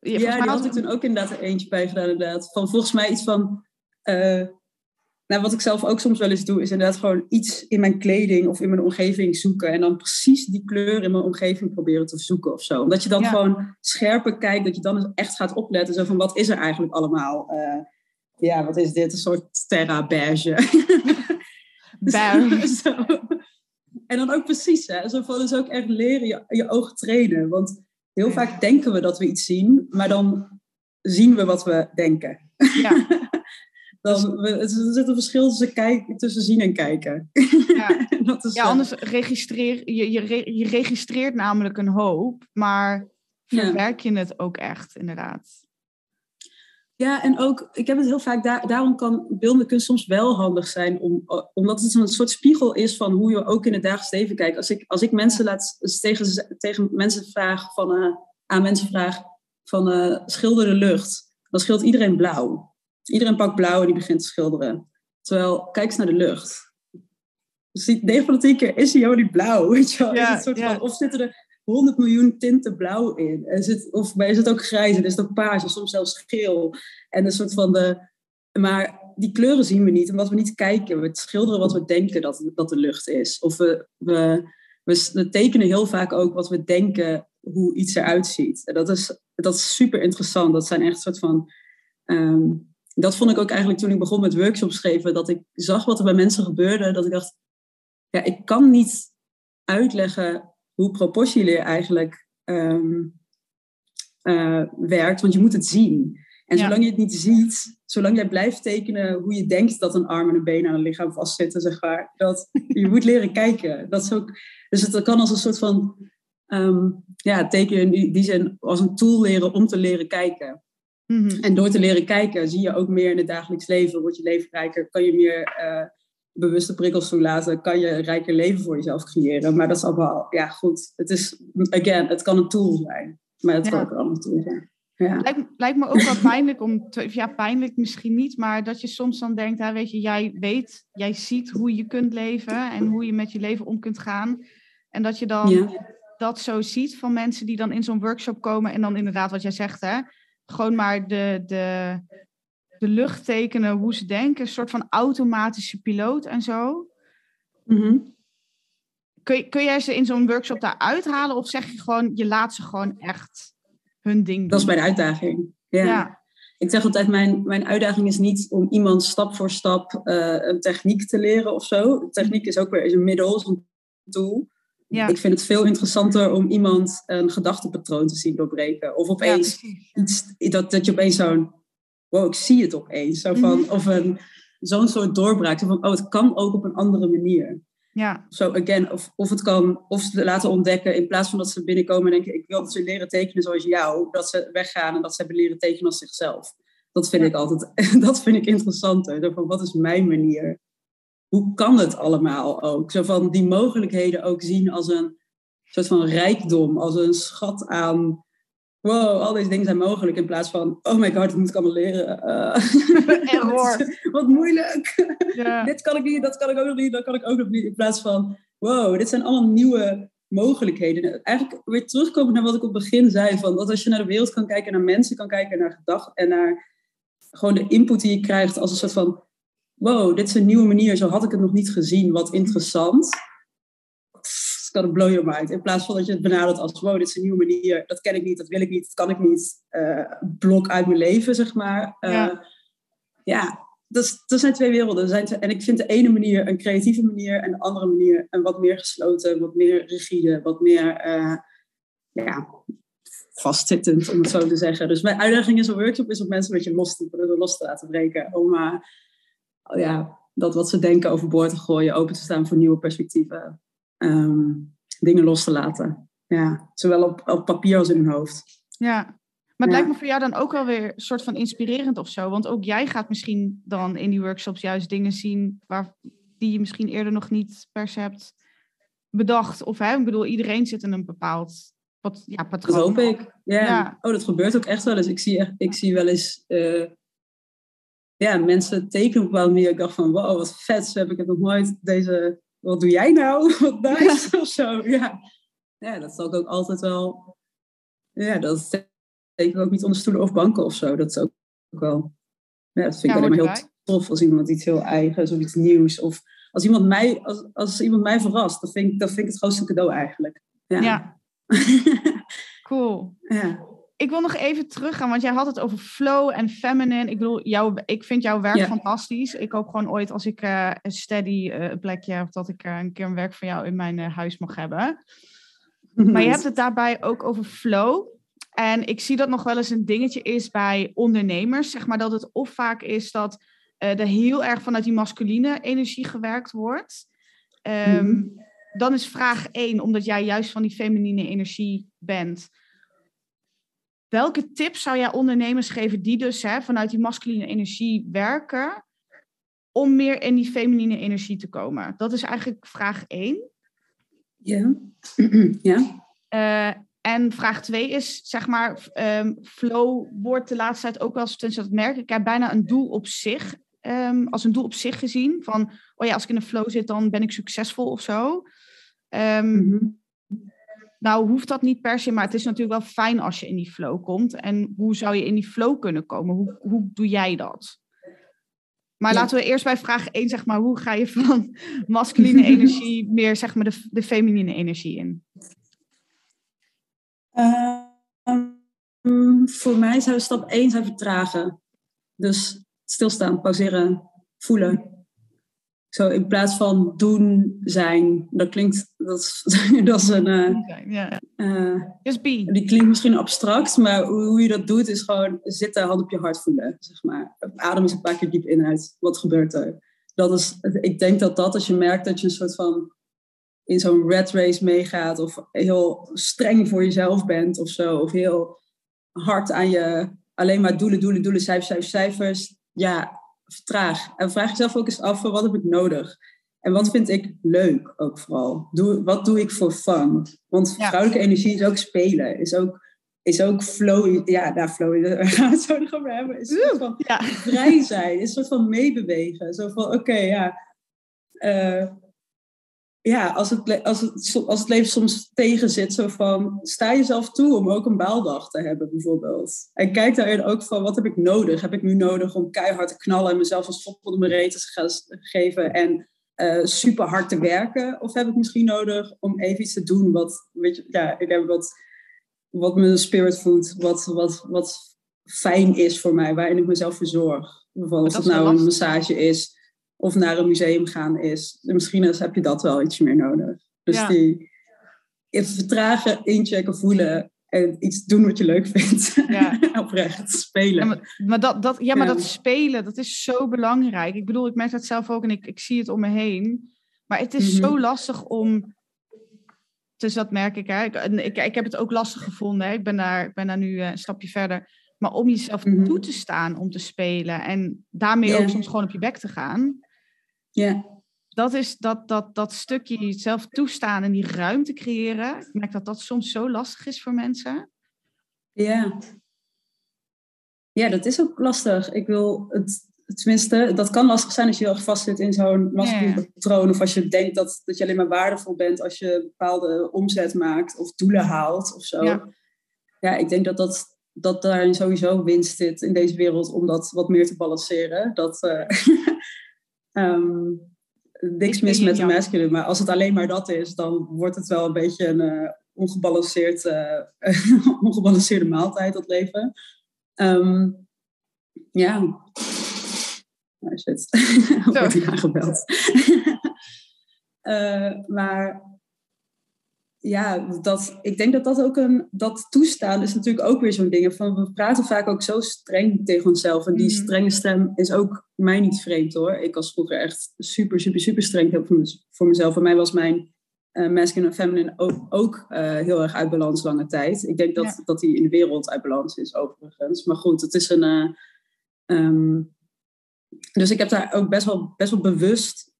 [0.00, 2.52] Ja, Ja, mij die had had ik toen ook inderdaad er eentje bij gedaan, inderdaad.
[2.52, 3.64] Van volgens mij iets van...
[4.02, 4.42] eh,
[5.26, 7.98] nou, wat ik zelf ook soms wel eens doe, is inderdaad gewoon iets in mijn
[7.98, 9.72] kleding of in mijn omgeving zoeken.
[9.72, 12.82] En dan precies die kleur in mijn omgeving proberen te zoeken of zo.
[12.82, 13.28] Omdat je dan Ja.
[13.28, 15.94] gewoon scherper kijkt, dat je dan echt gaat opletten.
[15.94, 17.48] Zo van, wat is er eigenlijk allemaal?
[17.48, 17.78] Eh,
[18.36, 19.12] ja, wat is dit?
[19.12, 20.54] Een soort terra beige.
[22.00, 22.66] Beige.
[22.82, 22.94] Zo.
[24.06, 25.08] En dan ook precies, hè.
[25.08, 27.48] Zo van, dus ook echt leren je, je oog trainen.
[27.48, 28.32] Want heel Ja.
[28.32, 30.48] vaak denken we dat we iets zien, maar dan
[31.00, 32.50] zien we wat we denken.
[32.82, 33.06] Ja,
[34.12, 37.30] Dan, we, er zit een verschil tussen, kijk, tussen zien en kijken.
[37.76, 38.06] ja.
[38.24, 43.08] dat is, ja, eh, anders registreer je, je, re- je registreert namelijk een hoop, maar
[43.46, 43.62] Ja.
[43.64, 45.64] verwerk je het ook echt, inderdaad.
[46.94, 50.34] Ja, en ook, ik heb het heel vaak, daar, daarom kan beeldende kunst soms wel
[50.36, 51.22] handig zijn, om,
[51.54, 54.56] omdat het een soort spiegel is van hoe je ook in het dagelijks leven kijkt.
[54.56, 58.14] Als ik, als ik mensen laat, dus tegen, tegen mensen vraag van, eh,
[58.46, 59.22] aan mensen vraag
[59.64, 62.74] van eh, schilder de lucht, dan schildert iedereen blauw.
[63.08, 64.90] Iedereen pakt blauw en die begint te schilderen.
[65.20, 66.72] Terwijl, kijk eens naar de lucht.
[67.72, 70.14] Dus die 9 van de 10 keer is die blauw, weet je wel.
[70.14, 70.72] Ja, is het soort ja.
[70.72, 73.46] van, of zitten er honderd miljoen tinten blauw in.
[73.46, 76.74] Er zit, of bij is het ook grijs, er is ook paars, soms zelfs geel.
[77.08, 78.14] En een soort van de...
[78.52, 81.00] Maar die kleuren zien we niet, omdat we niet kijken.
[81.00, 83.38] We schilderen wat we denken dat, dat de lucht is.
[83.38, 84.42] Of we, we,
[84.84, 88.66] we, tekenen heel vaak ook wat we denken hoe iets eruit ziet.
[88.66, 90.52] En dat is, dat is super interessant.
[90.52, 91.52] Dat zijn echt soort van...
[92.04, 92.50] Ehm,
[92.98, 95.14] dat vond ik ook eigenlijk toen ik begon met workshops geven.
[95.14, 96.92] Dat ik zag wat er bij mensen gebeurde.
[96.92, 97.36] Dat ik dacht,
[98.10, 99.12] ja, ik kan niet
[99.64, 103.20] uitleggen hoe proportieleer eigenlijk um,
[104.76, 105.20] werkt.
[105.20, 106.24] Want je moet het zien.
[106.46, 110.06] En zolang je het niet ziet, zolang jij blijft tekenen hoe je denkt dat een
[110.06, 113.90] arm en een been aan een lichaam vastzitten, zeg maar, dat je moet leren kijken.
[113.90, 115.96] Dat is ook, dus het kan als een soort van
[116.46, 120.62] um, ja, tekenen in die, die zin als een tool leren om te leren kijken.
[121.06, 121.40] Mhm.
[121.40, 124.22] En door te leren kijken zie je ook meer in het dagelijks leven, wordt je
[124.22, 125.86] leven rijker, kan je meer uh,
[126.32, 129.56] bewuste prikkels toelaten, kan je een rijker leven voor jezelf creëren.
[129.56, 133.54] Maar dat is allemaal, ja goed, het is, again, het kan een tool zijn, maar
[133.54, 134.70] het kan ook een andere tool zijn.
[134.94, 135.16] Ja.
[135.16, 138.86] Lijkt, lijkt, me ook wel pijnlijk om, te, ja, pijnlijk misschien niet, maar dat je
[138.86, 142.86] soms dan denkt, hè, weet je, jij weet, jij ziet hoe je kunt leven en
[142.86, 144.38] hoe je met je leven om kunt gaan.
[144.90, 145.70] En dat je dan
[146.16, 149.42] dat zo ziet van mensen die dan in zo'n workshop komen en dan inderdaad wat
[149.42, 150.00] jij zegt, hè,
[150.46, 151.98] gewoon maar de, de,
[152.78, 156.86] de lucht tekenen, hoe ze denken, een soort van automatische piloot en zo.
[157.64, 157.98] Mhm.
[159.22, 162.54] kun, kun jij ze in zo'n workshop daar uithalen of zeg je gewoon, je laat
[162.54, 163.54] ze gewoon echt
[164.00, 164.48] hun ding doen.
[164.48, 165.54] Dat is mijn uitdaging.
[165.68, 166.24] Ja.
[166.58, 170.60] Ik zeg altijd, mijn, mijn uitdaging is niet om iemand stap voor stap uh, een
[170.60, 172.08] techniek te leren of zo.
[172.08, 173.66] Techniek is ook weer een middel, een
[174.10, 174.48] tool.
[174.88, 175.08] Ja.
[175.08, 178.96] Ik vind het veel interessanter om iemand een gedachtepatroon te zien doorbreken.
[178.96, 179.62] Of opeens
[179.94, 181.52] iets, dat, dat je opeens zo'n,
[182.08, 183.20] wow, ik zie het opeens.
[183.20, 183.70] Zo van, mhm.
[183.70, 184.18] Of een,
[184.60, 185.58] zo'n soort doorbraak.
[185.58, 187.60] Zo van, oh, het kan ook op een andere manier.
[187.92, 188.26] Ja.
[188.28, 191.64] Zo, again, of, of het kan, of ze laten ontdekken, in plaats van dat ze
[191.64, 195.02] binnenkomen en denken, ik wil dat ze leren tekenen zoals jou, dat ze weggaan en
[195.02, 196.54] dat ze hebben leren tekenen als zichzelf.
[196.92, 197.72] Dat vind ik altijd,
[198.06, 199.32] dat vind ik interessanter.
[199.32, 200.60] Van, wat is mijn manier?
[201.28, 202.90] Hoe kan het allemaal ook?
[202.90, 205.16] Zo van die mogelijkheden ook zien als een
[205.64, 208.24] soort van rijkdom, als een schat aan
[208.86, 210.16] wow, al deze dingen zijn mogelijk.
[210.16, 212.04] In plaats van, oh my god, dat moet ik allemaal leren.
[213.36, 214.94] Uh, wat moeilijk.
[215.34, 215.64] Ja.
[215.70, 217.48] dit kan ik niet, dat kan ik ook nog niet, dat kan ik ook nog
[217.48, 217.64] niet.
[217.64, 221.22] In plaats van, wow, dit zijn allemaal nieuwe mogelijkheden.
[221.22, 223.38] Eigenlijk weer terugkomen naar wat ik op het begin zei.
[223.38, 226.14] Van dat als je naar de wereld kan kijken, naar mensen kan kijken, naar gedachten
[226.14, 226.74] en naar
[227.30, 229.22] gewoon de input die je krijgt als een soort van,
[229.78, 230.96] wow, dit is een nieuwe manier.
[230.96, 232.12] Zo had ik het nog niet gezien.
[232.12, 233.08] Wat interessant
[234.82, 235.50] kan blow your mind.
[235.50, 237.84] In plaats van dat je het benadert als, wow, dit is een nieuwe manier.
[237.86, 239.64] Dat ken ik niet, dat wil ik niet, dat kan ik niet.
[239.70, 241.96] Uh, blok uit mijn leven, zeg maar.
[242.00, 242.46] Uh, ja.
[243.24, 245.08] ja, dat, dat zijn twee werelden.
[245.08, 248.42] Zijn en ik vind de ene manier een creatieve manier en de andere manier een
[248.42, 251.36] wat meer gesloten, wat meer rigide, wat meer uh,
[252.12, 252.48] ja,
[253.32, 254.88] vastzittend, om het zo te zeggen.
[254.88, 257.64] Dus mijn uitdaging in zo'n workshop is om mensen een beetje los te, los te
[257.64, 258.34] laten breken.
[258.34, 258.54] Om
[259.74, 263.60] ja, dat wat ze denken overboord te gooien, open te staan voor nieuwe perspectieven.
[263.96, 264.50] Ehm,
[265.00, 266.10] dingen los te laten.
[266.26, 268.44] Ja, zowel op, op papier als in hun hoofd.
[268.68, 269.02] Ja,
[269.56, 272.08] maar het lijkt me voor jou dan ook wel weer een soort van inspirerend of
[272.08, 272.30] zo.
[272.30, 275.94] Want ook jij gaat misschien dan in die workshops juist dingen zien waar,
[276.38, 278.34] die je misschien eerder nog niet per se hebt
[279.10, 279.62] bedacht.
[279.62, 281.74] Of hè, ik bedoel, iedereen zit in een bepaald
[282.26, 282.76] ja, patroon.
[282.76, 283.34] Dat hoop ik.
[283.44, 283.98] Ja.
[284.00, 285.06] Oh, dat gebeurt ook echt wel eens.
[285.06, 286.84] Ik zie, echt, ik zie wel eens uh,
[288.16, 289.70] ja, mensen tekenen op een bepaalde manier.
[289.70, 290.94] Ik dacht van, wow, wat vet.
[290.94, 293.54] Heb ik het nog nooit deze wat doe jij nou?
[293.60, 294.88] Wat nice of zo.
[294.88, 295.20] Ja.
[295.78, 297.36] ja, dat zal ik ook altijd wel.
[298.12, 298.88] Ja, dat steek
[299.34, 300.96] ik ook niet onder stoelen of banken of zo.
[300.96, 301.32] Dat is ook,
[301.68, 302.14] wel.
[302.72, 305.54] Ja, dat vind ik alleen maar heel tof als iemand iets heel eigens of iets
[305.54, 306.00] nieuws.
[306.00, 309.26] Of als iemand mij, als, als iemand mij verrast, dat vind, ik, dat vind ik
[309.26, 310.42] het grootste cadeau eigenlijk.
[310.66, 310.80] Ja.
[310.80, 311.20] ja.
[312.68, 313.16] cool.
[313.20, 317.10] Ja ik wil nog even teruggaan, want jij had het over flow en feminine.
[317.10, 317.40] Ik bedoel,
[317.84, 319.34] ik vind jouw werk fantastisch.
[319.34, 322.78] Ik hoop gewoon ooit als ik uh, een steady uh, plekje heb, dat ik uh,
[322.78, 324.98] een keer een werk van jou in mijn huis mag hebben.
[326.12, 328.06] Maar je hebt het daarbij ook over flow.
[328.50, 331.70] En ik zie dat nog wel eens een dingetje is bij ondernemers.
[331.70, 333.42] Zeg maar dat het of vaak is dat
[333.78, 337.06] er heel erg vanuit die masculine energie gewerkt wordt.
[337.62, 338.34] Um,
[338.72, 342.48] Dan is vraag één, omdat jij juist van die feminine energie bent
[344.08, 348.84] Welke tips zou jij ondernemers geven die dus hè, vanuit die masculine energie werken,
[349.72, 351.94] om meer in die feminine energie te komen?
[351.96, 353.50] Dat is eigenlijk vraag één.
[354.36, 354.74] Ja.
[355.62, 356.04] ja.
[356.34, 361.28] Uh, en vraag twee is, zeg maar, um, flow wordt de laatste tijd ook wel
[361.40, 364.74] eens, dat merk ik, heb bijna een doel op zich, um, als een doel op
[364.74, 365.42] zich gezien.
[365.42, 368.42] Van, oh ja, als ik in een flow zit, dan ben ik succesvol of zo.
[369.08, 370.00] Um,
[371.06, 373.56] Nou, hoeft dat niet per se, maar het is natuurlijk wel fijn als je in
[373.56, 374.40] die flow komt.
[374.40, 376.34] En hoe zou je in die flow kunnen komen?
[376.34, 377.80] Hoe, hoe doe jij dat?
[378.96, 383.12] Maar laten we eerst bij vraag 1, zeg maar, hoe ga je van masculine energie
[383.12, 385.24] meer, zeg maar, de, de feminine energie in?
[389.02, 391.62] Um, voor mij zou stap 1 zijn vertragen.
[392.14, 394.95] Dus stilstaan, pauzeren, voelen.
[395.96, 398.26] Zo in plaats van doen, zijn.
[398.30, 399.42] Dat klinkt, dat is,
[399.84, 400.26] dat is een.
[401.36, 402.44] Uh, Just be.
[402.52, 406.10] Die klinkt misschien abstract, maar hoe, hoe, je dat doet is gewoon zitten, hand op
[406.10, 406.76] je hart voelen.
[406.78, 407.36] Zeg maar.
[407.56, 408.96] Adem eens een paar keer diep in uit.
[409.00, 409.78] Wat gebeurt er?
[410.14, 412.92] Dat is, ik denk dat dat, als je merkt dat je een soort van
[413.64, 418.58] in zo'n red race meegaat, of heel streng voor jezelf bent of zo, of heel
[419.12, 422.56] hard aan je alleen maar doelen, doelen, doelen, cijfers, cijfers, cijfers.
[422.72, 424.12] Ja, vertraag.
[424.16, 426.16] En vraag jezelf ook eens af, wat heb ik nodig?
[426.60, 428.68] En wat vind ik leuk ook vooral?
[428.72, 430.26] Doe, wat doe ik voor fun?
[430.48, 432.38] Want vrouwelijke energie is ook spelen.
[432.38, 432.80] Is ook,
[433.22, 434.28] is ook flow.
[434.28, 436.40] Ja, nou, flow, daar gaan we het zo nog over hebben.
[436.40, 437.22] Is een soort van ja.
[437.22, 438.20] vrij zijn.
[438.20, 439.54] Is een soort van meebewegen.
[439.54, 440.64] Zo van, oké, ja...
[441.32, 441.86] Uh,
[443.08, 447.30] ja, als het, als, het, als het leven soms tegen zit, zo van, sta jezelf
[447.30, 449.70] toe om ook een baaldag te hebben, bijvoorbeeld.
[449.72, 451.60] En kijk daarin ook van, wat heb ik nodig?
[451.60, 454.50] Heb ik nu nodig om keihard te knallen en mezelf een schop onder mijn reet
[454.50, 458.00] te gaan geven en uh, super hard te werken?
[458.00, 461.30] Of heb ik misschien nodig om even iets te doen wat, weet je, ja, ik
[461.30, 461.72] heb wat,
[462.50, 467.64] wat mijn spirit food, wat, wat, wat fijn is voor mij, waarin ik mezelf verzorg.
[467.72, 469.55] Bijvoorbeeld of het nou een massage is,
[469.96, 471.58] of naar een museum gaan is.
[471.62, 473.56] Misschien heb je dat wel iets meer nodig.
[473.82, 474.50] Dus die
[475.30, 479.14] even vertragen, inchecken, voelen en iets doen wat je leuk vindt.
[479.28, 479.58] Ja.
[479.82, 480.74] Oprecht, spelen.
[480.74, 484.14] Ja, maar, maar, dat, dat, ja, maar dat spelen, dat is zo belangrijk.
[484.14, 486.74] Ik bedoel, ik merk dat zelf ook en ik, ik zie het om me heen.
[487.06, 487.80] Maar het is zo mhm.
[487.80, 488.74] lastig om...
[489.96, 490.66] Dus dat merk ik.
[490.66, 490.84] Hè.
[490.84, 492.66] Ik, ik, ik heb het ook lastig gevonden.
[492.66, 492.72] Hè.
[492.72, 494.68] Ik, ben daar, ik ben daar nu eh, een stapje verder.
[494.98, 495.84] Maar om jezelf mhm.
[495.84, 499.28] toe te staan om te spelen en daarmee ook soms gewoon op je bek te
[499.28, 499.78] gaan.
[500.64, 500.84] Ja.
[501.28, 505.38] Dat is dat, dat, dat stukje jezelf toestaan en die ruimte creëren.
[505.38, 507.70] Ik merk dat dat soms zo lastig is voor mensen.
[508.52, 508.98] Ja.
[510.72, 511.92] Ja, dat is ook lastig.
[511.92, 515.32] Ik wil het, tenminste, dat kan lastig zijn als je heel erg vast zit in
[515.32, 516.70] zo'n masculin patroon.
[516.70, 520.34] Of als je denkt dat, dat je alleen maar waardevol bent als je bepaalde omzet
[520.34, 522.04] maakt of doelen haalt of zo.
[522.04, 522.28] Ja,
[523.00, 526.90] ja ik denk dat, dat, dat daar sowieso winst zit in deze wereld om dat
[526.90, 528.14] wat meer te balanceren.
[528.14, 528.66] Dat, uh,
[529.98, 530.60] Um,
[531.20, 534.46] niks mis met de masculine, maar als het alleen maar dat is, dan wordt het
[534.46, 537.00] wel een beetje een uh, ongebalanceerd, uh,
[537.86, 539.52] ongebalanceerde maaltijd, dat leven.
[540.14, 540.86] Um,
[541.70, 541.98] ja.
[543.58, 544.08] Nou, shit.
[544.64, 545.64] Wordt hij aangebeld.
[547.42, 548.62] uh, maar
[550.08, 553.88] ja, dat, ik denk dat dat ook een, dat toestaan is natuurlijk ook weer zo'n
[553.88, 554.14] ding.
[554.14, 556.66] Van, we praten vaak ook zo streng tegen onszelf.
[556.66, 557.02] En die mhm.
[557.02, 559.32] strenge stem is ook mij niet vreemd hoor.
[559.32, 561.66] Ik was vroeger echt super, super, super streng
[562.10, 562.54] voor mezelf.
[562.54, 563.34] Voor mij was mijn
[563.72, 567.22] uh, masculine en feminine ook, ook uh, heel erg uit balans lange tijd.
[567.22, 570.04] Ik denk dat, dat die in de wereld uit balans is overigens.
[570.04, 570.82] Maar goed, het is een...
[570.84, 571.08] Uh,
[571.98, 572.54] um,
[573.52, 575.74] dus ik heb daar ook best wel, best wel bewust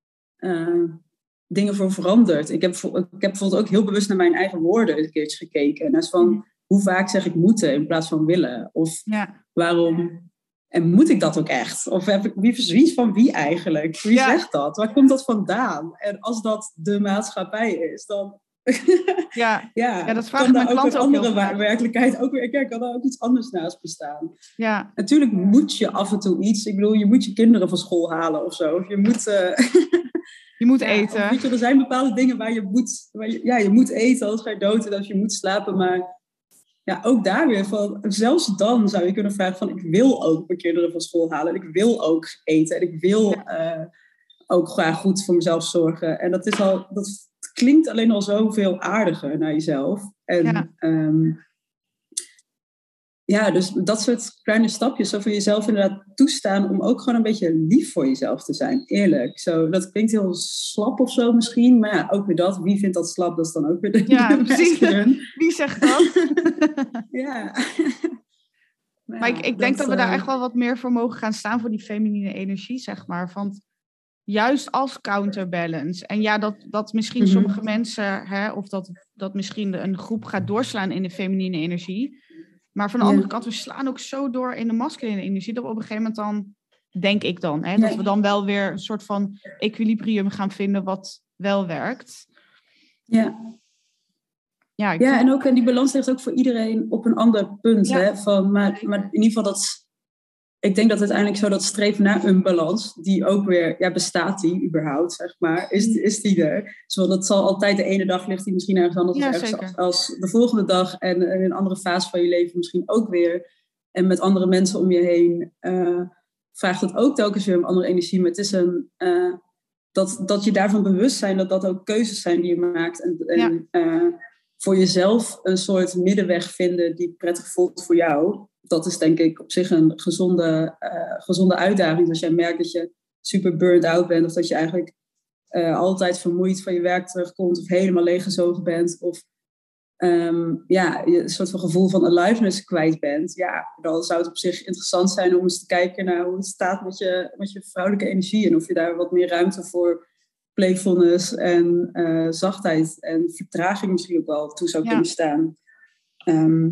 [1.46, 2.50] dingen voor veranderd.
[2.50, 5.87] Ik heb, ik heb bijvoorbeeld ook heel bewust naar mijn eigen woorden een keertje gekeken.
[5.87, 8.70] En dat is van, hoe vaak zeg ik moeten in plaats van willen?
[8.72, 9.02] Of
[9.52, 10.24] waarom...
[10.68, 11.88] En moet ik dat ook echt?
[11.88, 14.00] Of heb ik, wie, wie van wie eigenlijk?
[14.00, 14.76] Wie zegt dat?
[14.76, 15.94] Waar komt dat vandaan?
[15.96, 18.40] En als dat de maatschappij is, dan
[19.30, 22.50] ja, ja, ja, dat vraagt mijn klanten ook andere werkelijkheid ook weer.
[22.50, 24.32] Kijk, kan er ook iets anders naast bestaan.
[24.56, 24.92] Ja.
[24.94, 26.64] Natuurlijk moet je af en toe iets.
[26.64, 28.76] Ik bedoel, je moet je kinderen van school halen of zo.
[28.76, 29.26] Of je moet.
[29.26, 29.50] Uh,
[30.58, 31.40] Je moet eten.
[31.40, 34.42] Je, er zijn bepaalde dingen waar je moet, waar je, ja, je moet eten, als
[34.42, 35.76] je dood en als je moet slapen.
[35.76, 36.16] Maar
[36.84, 40.46] ja, ook daar weer van, zelfs dan zou je kunnen vragen van, ik wil ook
[40.46, 41.54] mijn kinderen van school halen.
[41.54, 42.76] En ik wil ook eten.
[42.76, 43.84] En ik wil uh,
[44.46, 46.20] ook graag goed voor mezelf zorgen.
[46.20, 50.02] En dat is al, dat klinkt alleen al zoveel aardiger naar jezelf.
[50.24, 50.68] En ja.
[50.76, 51.32] Ehm,
[53.26, 57.22] ja, dus dat soort kleine stapjes, zo voor jezelf inderdaad toestaan om ook gewoon een
[57.22, 58.82] beetje lief voor jezelf te zijn.
[58.84, 59.38] Eerlijk.
[59.38, 62.58] Zo, dat klinkt heel slap of zo misschien, maar ja, ook weer dat.
[62.58, 63.36] Wie vindt dat slap?
[63.36, 64.78] Dat is dan ook weer de Ja, precies.
[65.40, 66.28] Wie zegt dat?
[67.10, 67.54] ja.
[69.04, 71.32] Maar, ik, ik denk dat we daar eh, echt wel wat meer voor mogen gaan
[71.32, 73.30] staan voor die feminine energie, zeg maar.
[73.34, 73.60] Want
[74.24, 76.06] juist als counterbalance.
[76.06, 77.32] En ja, dat, dat misschien mhm.
[77.32, 82.24] sommige mensen, hè, of dat, dat misschien een groep gaat doorslaan in de feminine energie.
[82.76, 85.64] Maar van de andere kant, we slaan ook zo door in de masculine energie, dat
[85.64, 86.54] we op een gegeven moment dan,
[87.02, 90.84] denk ik dan, hè, dat we dan wel weer een soort van equilibrium gaan vinden
[90.84, 92.26] wat wel werkt.
[93.04, 93.56] Ja.
[94.74, 97.88] Ja, Ja, en ook en die balans ligt ook voor iedereen op een ander punt.
[97.88, 97.98] Ja.
[97.98, 98.16] Hè?
[98.16, 99.86] Van, maar, maar in ieder geval dat.
[100.66, 104.40] Ik denk dat uiteindelijk zo dat streven naar een balans, die ook weer, ja, bestaat
[104.40, 105.96] die überhaupt, zeg maar, is, Mm.
[105.96, 106.85] is die er?
[106.87, 109.76] Zo, dat zal altijd de ene dag ligt die misschien ergens anders Ja, als, ergens
[109.76, 113.50] als de volgende dag en in een andere fase van je leven misschien ook weer.
[113.90, 116.00] En met andere mensen om je heen eh,
[116.52, 118.20] vraagt het ook telkens weer om andere energie.
[118.20, 119.35] Maar het is een, eh,
[119.92, 123.02] dat, dat je daarvan bewust zijn dat dat ook keuzes zijn die je maakt.
[123.02, 124.07] En, en eh,
[124.57, 128.46] voor jezelf een soort middenweg vinden die prettig voelt voor jou.
[128.68, 131.98] Dat is denk ik op zich een gezonde, eh, gezonde uitdaging.
[131.98, 134.92] Dus als jij merkt dat je super burned out bent of dat je eigenlijk
[135.46, 139.22] eh, altijd vermoeid van je werk terugkomt of helemaal leeggezogen bent of
[139.96, 144.29] ehm, ja, je een soort van gevoel van aliveness kwijt bent, ja, dan zou het
[144.29, 147.52] op zich interessant zijn om eens te kijken naar hoe het staat met je, met
[147.52, 150.07] je vrouwelijke energie en of je daar wat meer ruimte voor
[150.52, 154.88] playfulness en eh, zachtheid en vertraging misschien ook wel toe zou Ja.
[154.88, 155.57] kunnen staan.
[156.16, 156.68] Ehm,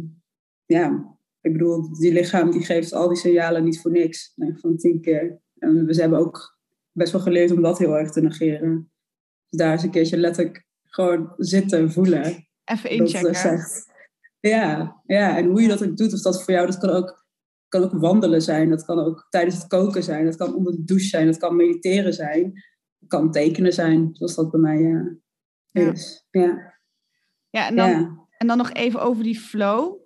[0.64, 1.13] ja,
[1.44, 4.32] ik bedoel, die lichaam die geeft al die signalen niet voor niks.
[4.34, 5.40] Nee, van tien keer.
[5.58, 6.58] En we hebben ook
[6.92, 8.92] best wel geleerd om dat heel erg te negeren.
[9.48, 12.24] Dus daar eens een keertje letterlijk gewoon zitten en voelen.
[12.24, 13.34] Even Dat inchecken.
[13.34, 13.92] zegt.
[14.40, 17.26] Ja, ja, en hoe je dat ook doet, of dat voor jou, dat kan ook,
[17.68, 18.68] kan ook wandelen zijn.
[18.70, 20.24] Dat kan ook tijdens het koken zijn.
[20.24, 21.26] Dat kan onder de douche zijn.
[21.26, 22.52] Dat kan mediteren zijn.
[22.98, 25.06] Het kan tekenen zijn, zoals dat bij mij eh,
[25.84, 25.92] Ja.
[25.92, 26.26] is.
[26.30, 26.72] Ja,
[27.50, 30.02] Ja, en dan, ja, en dan nog even over die flow.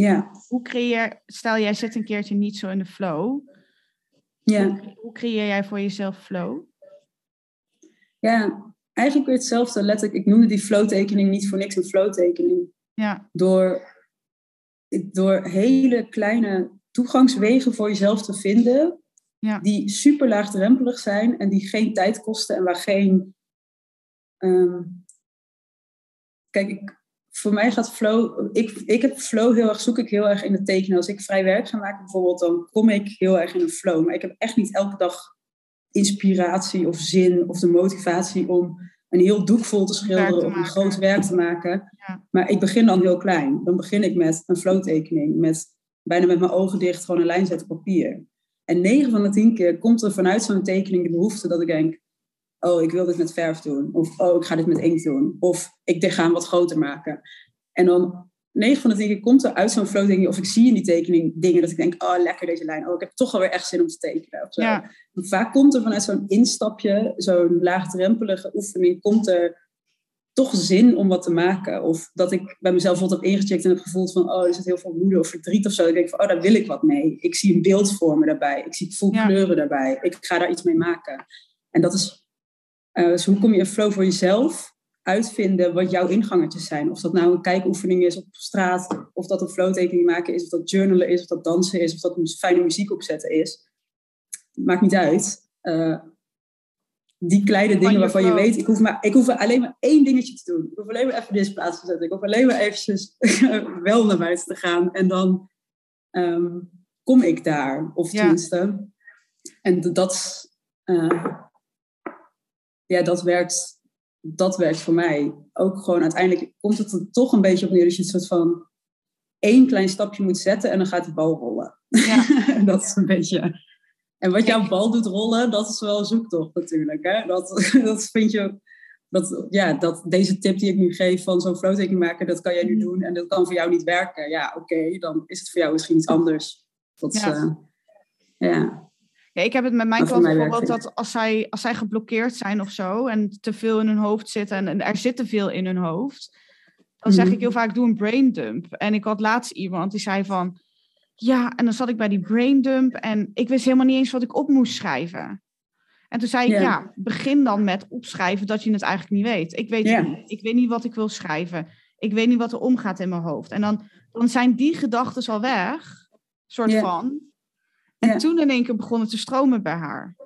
[0.00, 3.40] Ja, Hoe creëer, stel jij zit een keertje niet zo in de flow.
[4.42, 4.66] ja.
[4.68, 6.62] Hoe, hoe creëer jij voor jezelf flow?
[8.18, 9.82] Ja, eigenlijk weer hetzelfde.
[9.82, 12.72] Letterlijk, ik noemde die flowtekening niet voor niks een flowtekening.
[12.94, 13.94] Ja, Door,
[14.88, 19.02] door hele kleine toegangswegen voor jezelf te vinden,
[19.38, 23.34] ja, die super laagdrempelig zijn en die geen tijd kosten en waar geen.
[24.36, 24.82] ehm,
[26.50, 26.99] kijk, ik,
[27.40, 28.48] voor mij gaat flow.
[28.52, 30.96] Ik, ik heb flow heel erg, zoek ik heel erg in het tekenen.
[30.96, 34.04] Als ik vrij werk ga maken bijvoorbeeld, dan kom ik heel erg in een flow.
[34.04, 35.38] Maar ik heb echt niet elke dag
[35.90, 40.64] inspiratie of zin of de motivatie om een heel doek vol te schilderen of een
[40.64, 41.90] groot werk te maken.
[42.06, 42.24] Ja.
[42.30, 43.60] Maar ik begin dan heel klein.
[43.64, 45.66] Dan begin ik met een flowtekening, met
[46.02, 48.24] bijna met mijn ogen dicht gewoon een lijn zetten op papier.
[48.64, 51.66] En 9 van de 10 keer komt er vanuit zo'n tekening de behoefte dat ik
[51.66, 52.00] denk:
[52.60, 53.88] Oh, ik wil dit met verf doen.
[53.92, 55.36] Of oh, ik ga dit met inkt doen.
[55.38, 57.20] Of ik ga hem wat groter maken.
[57.72, 60.66] En dan 9 van de 10 keer komt er uit zo'n flowtekening, of ik zie
[60.68, 62.88] in die tekening dingen dat ik denk: Oh, lekker deze lijn.
[62.88, 64.42] Oh, ik heb toch alweer echt zin om te tekenen.
[64.46, 64.62] Of zo.
[64.62, 69.68] ja, Vaak komt er vanuit zo'n instapje, zo'n laagdrempelige oefening, komt er
[70.32, 71.82] toch zin om wat te maken.
[71.82, 74.64] Of dat ik bij mezelf bijvoorbeeld heb ingecheckt en heb gevoeld van, oh, er zit
[74.64, 75.86] heel veel woede of verdriet of zo.
[75.86, 77.16] Ik denk van, oh, daar wil ik wat mee.
[77.16, 78.62] Ik zie een beeld voor me daarbij.
[78.66, 79.26] Ik zie vol Ja.
[79.26, 79.98] kleuren daarbij.
[80.02, 81.26] Ik ga daar iets mee maken.
[81.70, 82.19] En dat is,
[82.92, 84.78] eh, dus hoe kom je in flow voor jezelf?
[85.02, 86.90] Uitvinden wat jouw ingangetjes zijn.
[86.90, 90.48] Of dat nou een kijkoefening is op straat, of dat een flowtekening maken is, of
[90.48, 93.68] dat journalen is, of dat dansen is, of dat fijne muziek opzetten is.
[94.52, 95.48] Maakt niet uit.
[95.60, 95.98] Eh,
[97.18, 100.04] die kleine dingen je waarvan je weet, ik hoef, maar, ik hoef alleen maar één
[100.04, 100.68] dingetje te doen.
[100.70, 102.06] Ik hoef alleen maar even deze plaats te zetten.
[102.06, 103.16] Ik hoef alleen maar eventjes
[103.82, 104.92] wel naar buiten te gaan.
[104.92, 105.50] En dan
[106.10, 106.58] ehm,
[107.02, 107.90] kom ik daar.
[107.94, 108.20] Of Ja.
[108.20, 108.88] tenminste.
[109.62, 110.44] En dat,
[110.84, 111.48] eh,
[112.90, 113.80] ja, dat werkt,
[114.20, 115.34] dat werkt voor mij.
[115.52, 118.26] Ook gewoon uiteindelijk komt het er toch een beetje op neer dat je een soort
[118.26, 118.66] van
[119.38, 121.78] één klein stapje moet zetten en dan gaat de bal rollen.
[121.88, 122.24] ja.
[122.64, 123.60] Dat is een beetje.
[124.18, 127.04] En wat jouw bal doet rollen, dat is wel een zoektocht natuurlijk.
[127.04, 127.26] Hè?
[127.26, 127.48] Dat,
[127.84, 128.60] dat vind je.
[129.08, 132.54] Dat, ja, dat deze tip die ik nu geef van zo'n flowtekening maken, dat kan
[132.54, 134.30] jij nu doen en dat kan voor jou niet werken.
[134.30, 136.64] Ja, oké, dan is het voor jou misschien iets anders.
[136.94, 137.34] Dat, Ja.
[138.38, 138.89] eh, ja.
[139.32, 142.60] Ja, ik heb het met mijn werkt bijvoorbeeld dat als zij, als zij geblokkeerd zijn
[142.60, 145.50] of zo en te veel in hun hoofd zitten en, en er zit te veel
[145.50, 146.36] in hun hoofd,
[146.96, 147.34] dan zeg Mhm.
[147.34, 148.72] ik heel vaak doe een brain dump.
[148.72, 150.58] En ik had laatst iemand die zei van
[151.14, 154.10] ja, en dan zat ik bij die brain dump en ik wist helemaal niet eens
[154.10, 155.42] wat ik op moest schrijven.
[156.08, 156.60] En toen zei ik Ja.
[156.60, 159.58] ja, begin dan met opschrijven dat je het eigenlijk niet weet.
[159.58, 160.30] Ik weet niet.
[160.30, 161.68] Ik weet niet wat ik wil schrijven.
[161.98, 163.50] Ik weet niet wat er omgaat in mijn hoofd.
[163.50, 166.08] En dan, dan zijn die gedachten al weg,
[166.46, 167.20] soort van.
[168.00, 168.16] En Ja.
[168.16, 170.16] toen in één keer begon het te stromen bij haar.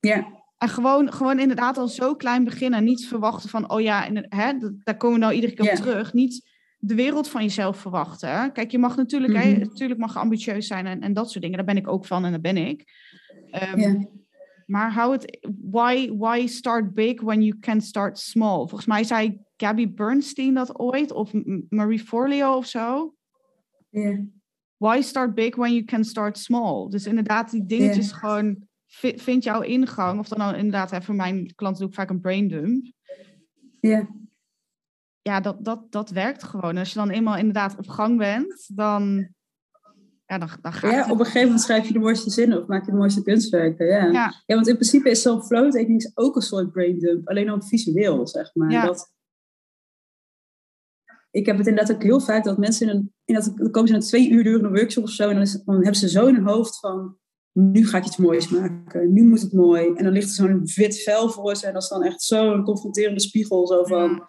[0.00, 2.78] Ja, En gewoon, gewoon inderdaad al zo klein beginnen.
[2.78, 4.52] En niet verwachten van, oh ja, het- hè,
[4.84, 5.70] daar komen we nou iedere keer Ja.
[5.70, 6.12] op terug.
[6.12, 6.48] Niet
[6.78, 8.30] de wereld van jezelf verwachten.
[8.40, 8.50] hè.
[8.52, 9.58] Kijk, je mag natuurlijk, hè, Mhm.
[9.60, 11.56] natuurlijk mag ambitieus zijn en, en dat soort dingen.
[11.56, 12.84] Daar ben ik ook van en daar ben ik.
[13.50, 14.06] Ehm, ja.
[14.66, 18.56] Maar hou het, why, why start big when you can start small?
[18.56, 21.30] Volgens mij zei Gabby Bernstein dat ooit, of
[21.68, 23.14] Marie Forleo of zo.
[23.90, 24.18] ja.
[24.78, 26.88] Why start big when you can start small?
[26.88, 30.18] Dus inderdaad, die dingetjes gewoon, vi- vind jouw ingang.
[30.18, 32.92] Of dan nou inderdaad, hè, voor mijn klanten doe ik vaak een brain dump.
[33.80, 34.08] ja.
[35.22, 36.76] ja, dat, dat, dat werkt gewoon.
[36.76, 39.28] Als je dan eenmaal inderdaad op gang bent, dan,
[40.26, 41.10] ja, dan, dan gaat ja, het.
[41.10, 43.86] op een gegeven moment schrijf je de mooiste zinnen of maak je de mooiste kunstwerken.
[43.86, 44.42] Ja, ja.
[44.46, 44.54] Ja.
[44.54, 47.28] want in principe is zo'n flow techniek ook een soort brain dump.
[47.28, 48.70] Alleen dan visueel, zeg maar.
[48.70, 48.84] Ja.
[48.84, 49.12] Dat,
[51.30, 53.88] ik heb het inderdaad ook heel vaak dat mensen in een, in dat, dan komen
[53.88, 55.28] ze een twee uur durende workshop of zo.
[55.28, 57.16] En dan, is, dan hebben ze zo in hun hoofd van,
[57.52, 59.12] nu ga ik iets moois maken.
[59.12, 59.92] Nu moet het mooi.
[59.94, 61.66] En dan ligt er zo'n wit vel voor ze.
[61.66, 63.66] En dat is dan echt zo'n confronterende spiegel.
[63.66, 64.28] Zo van,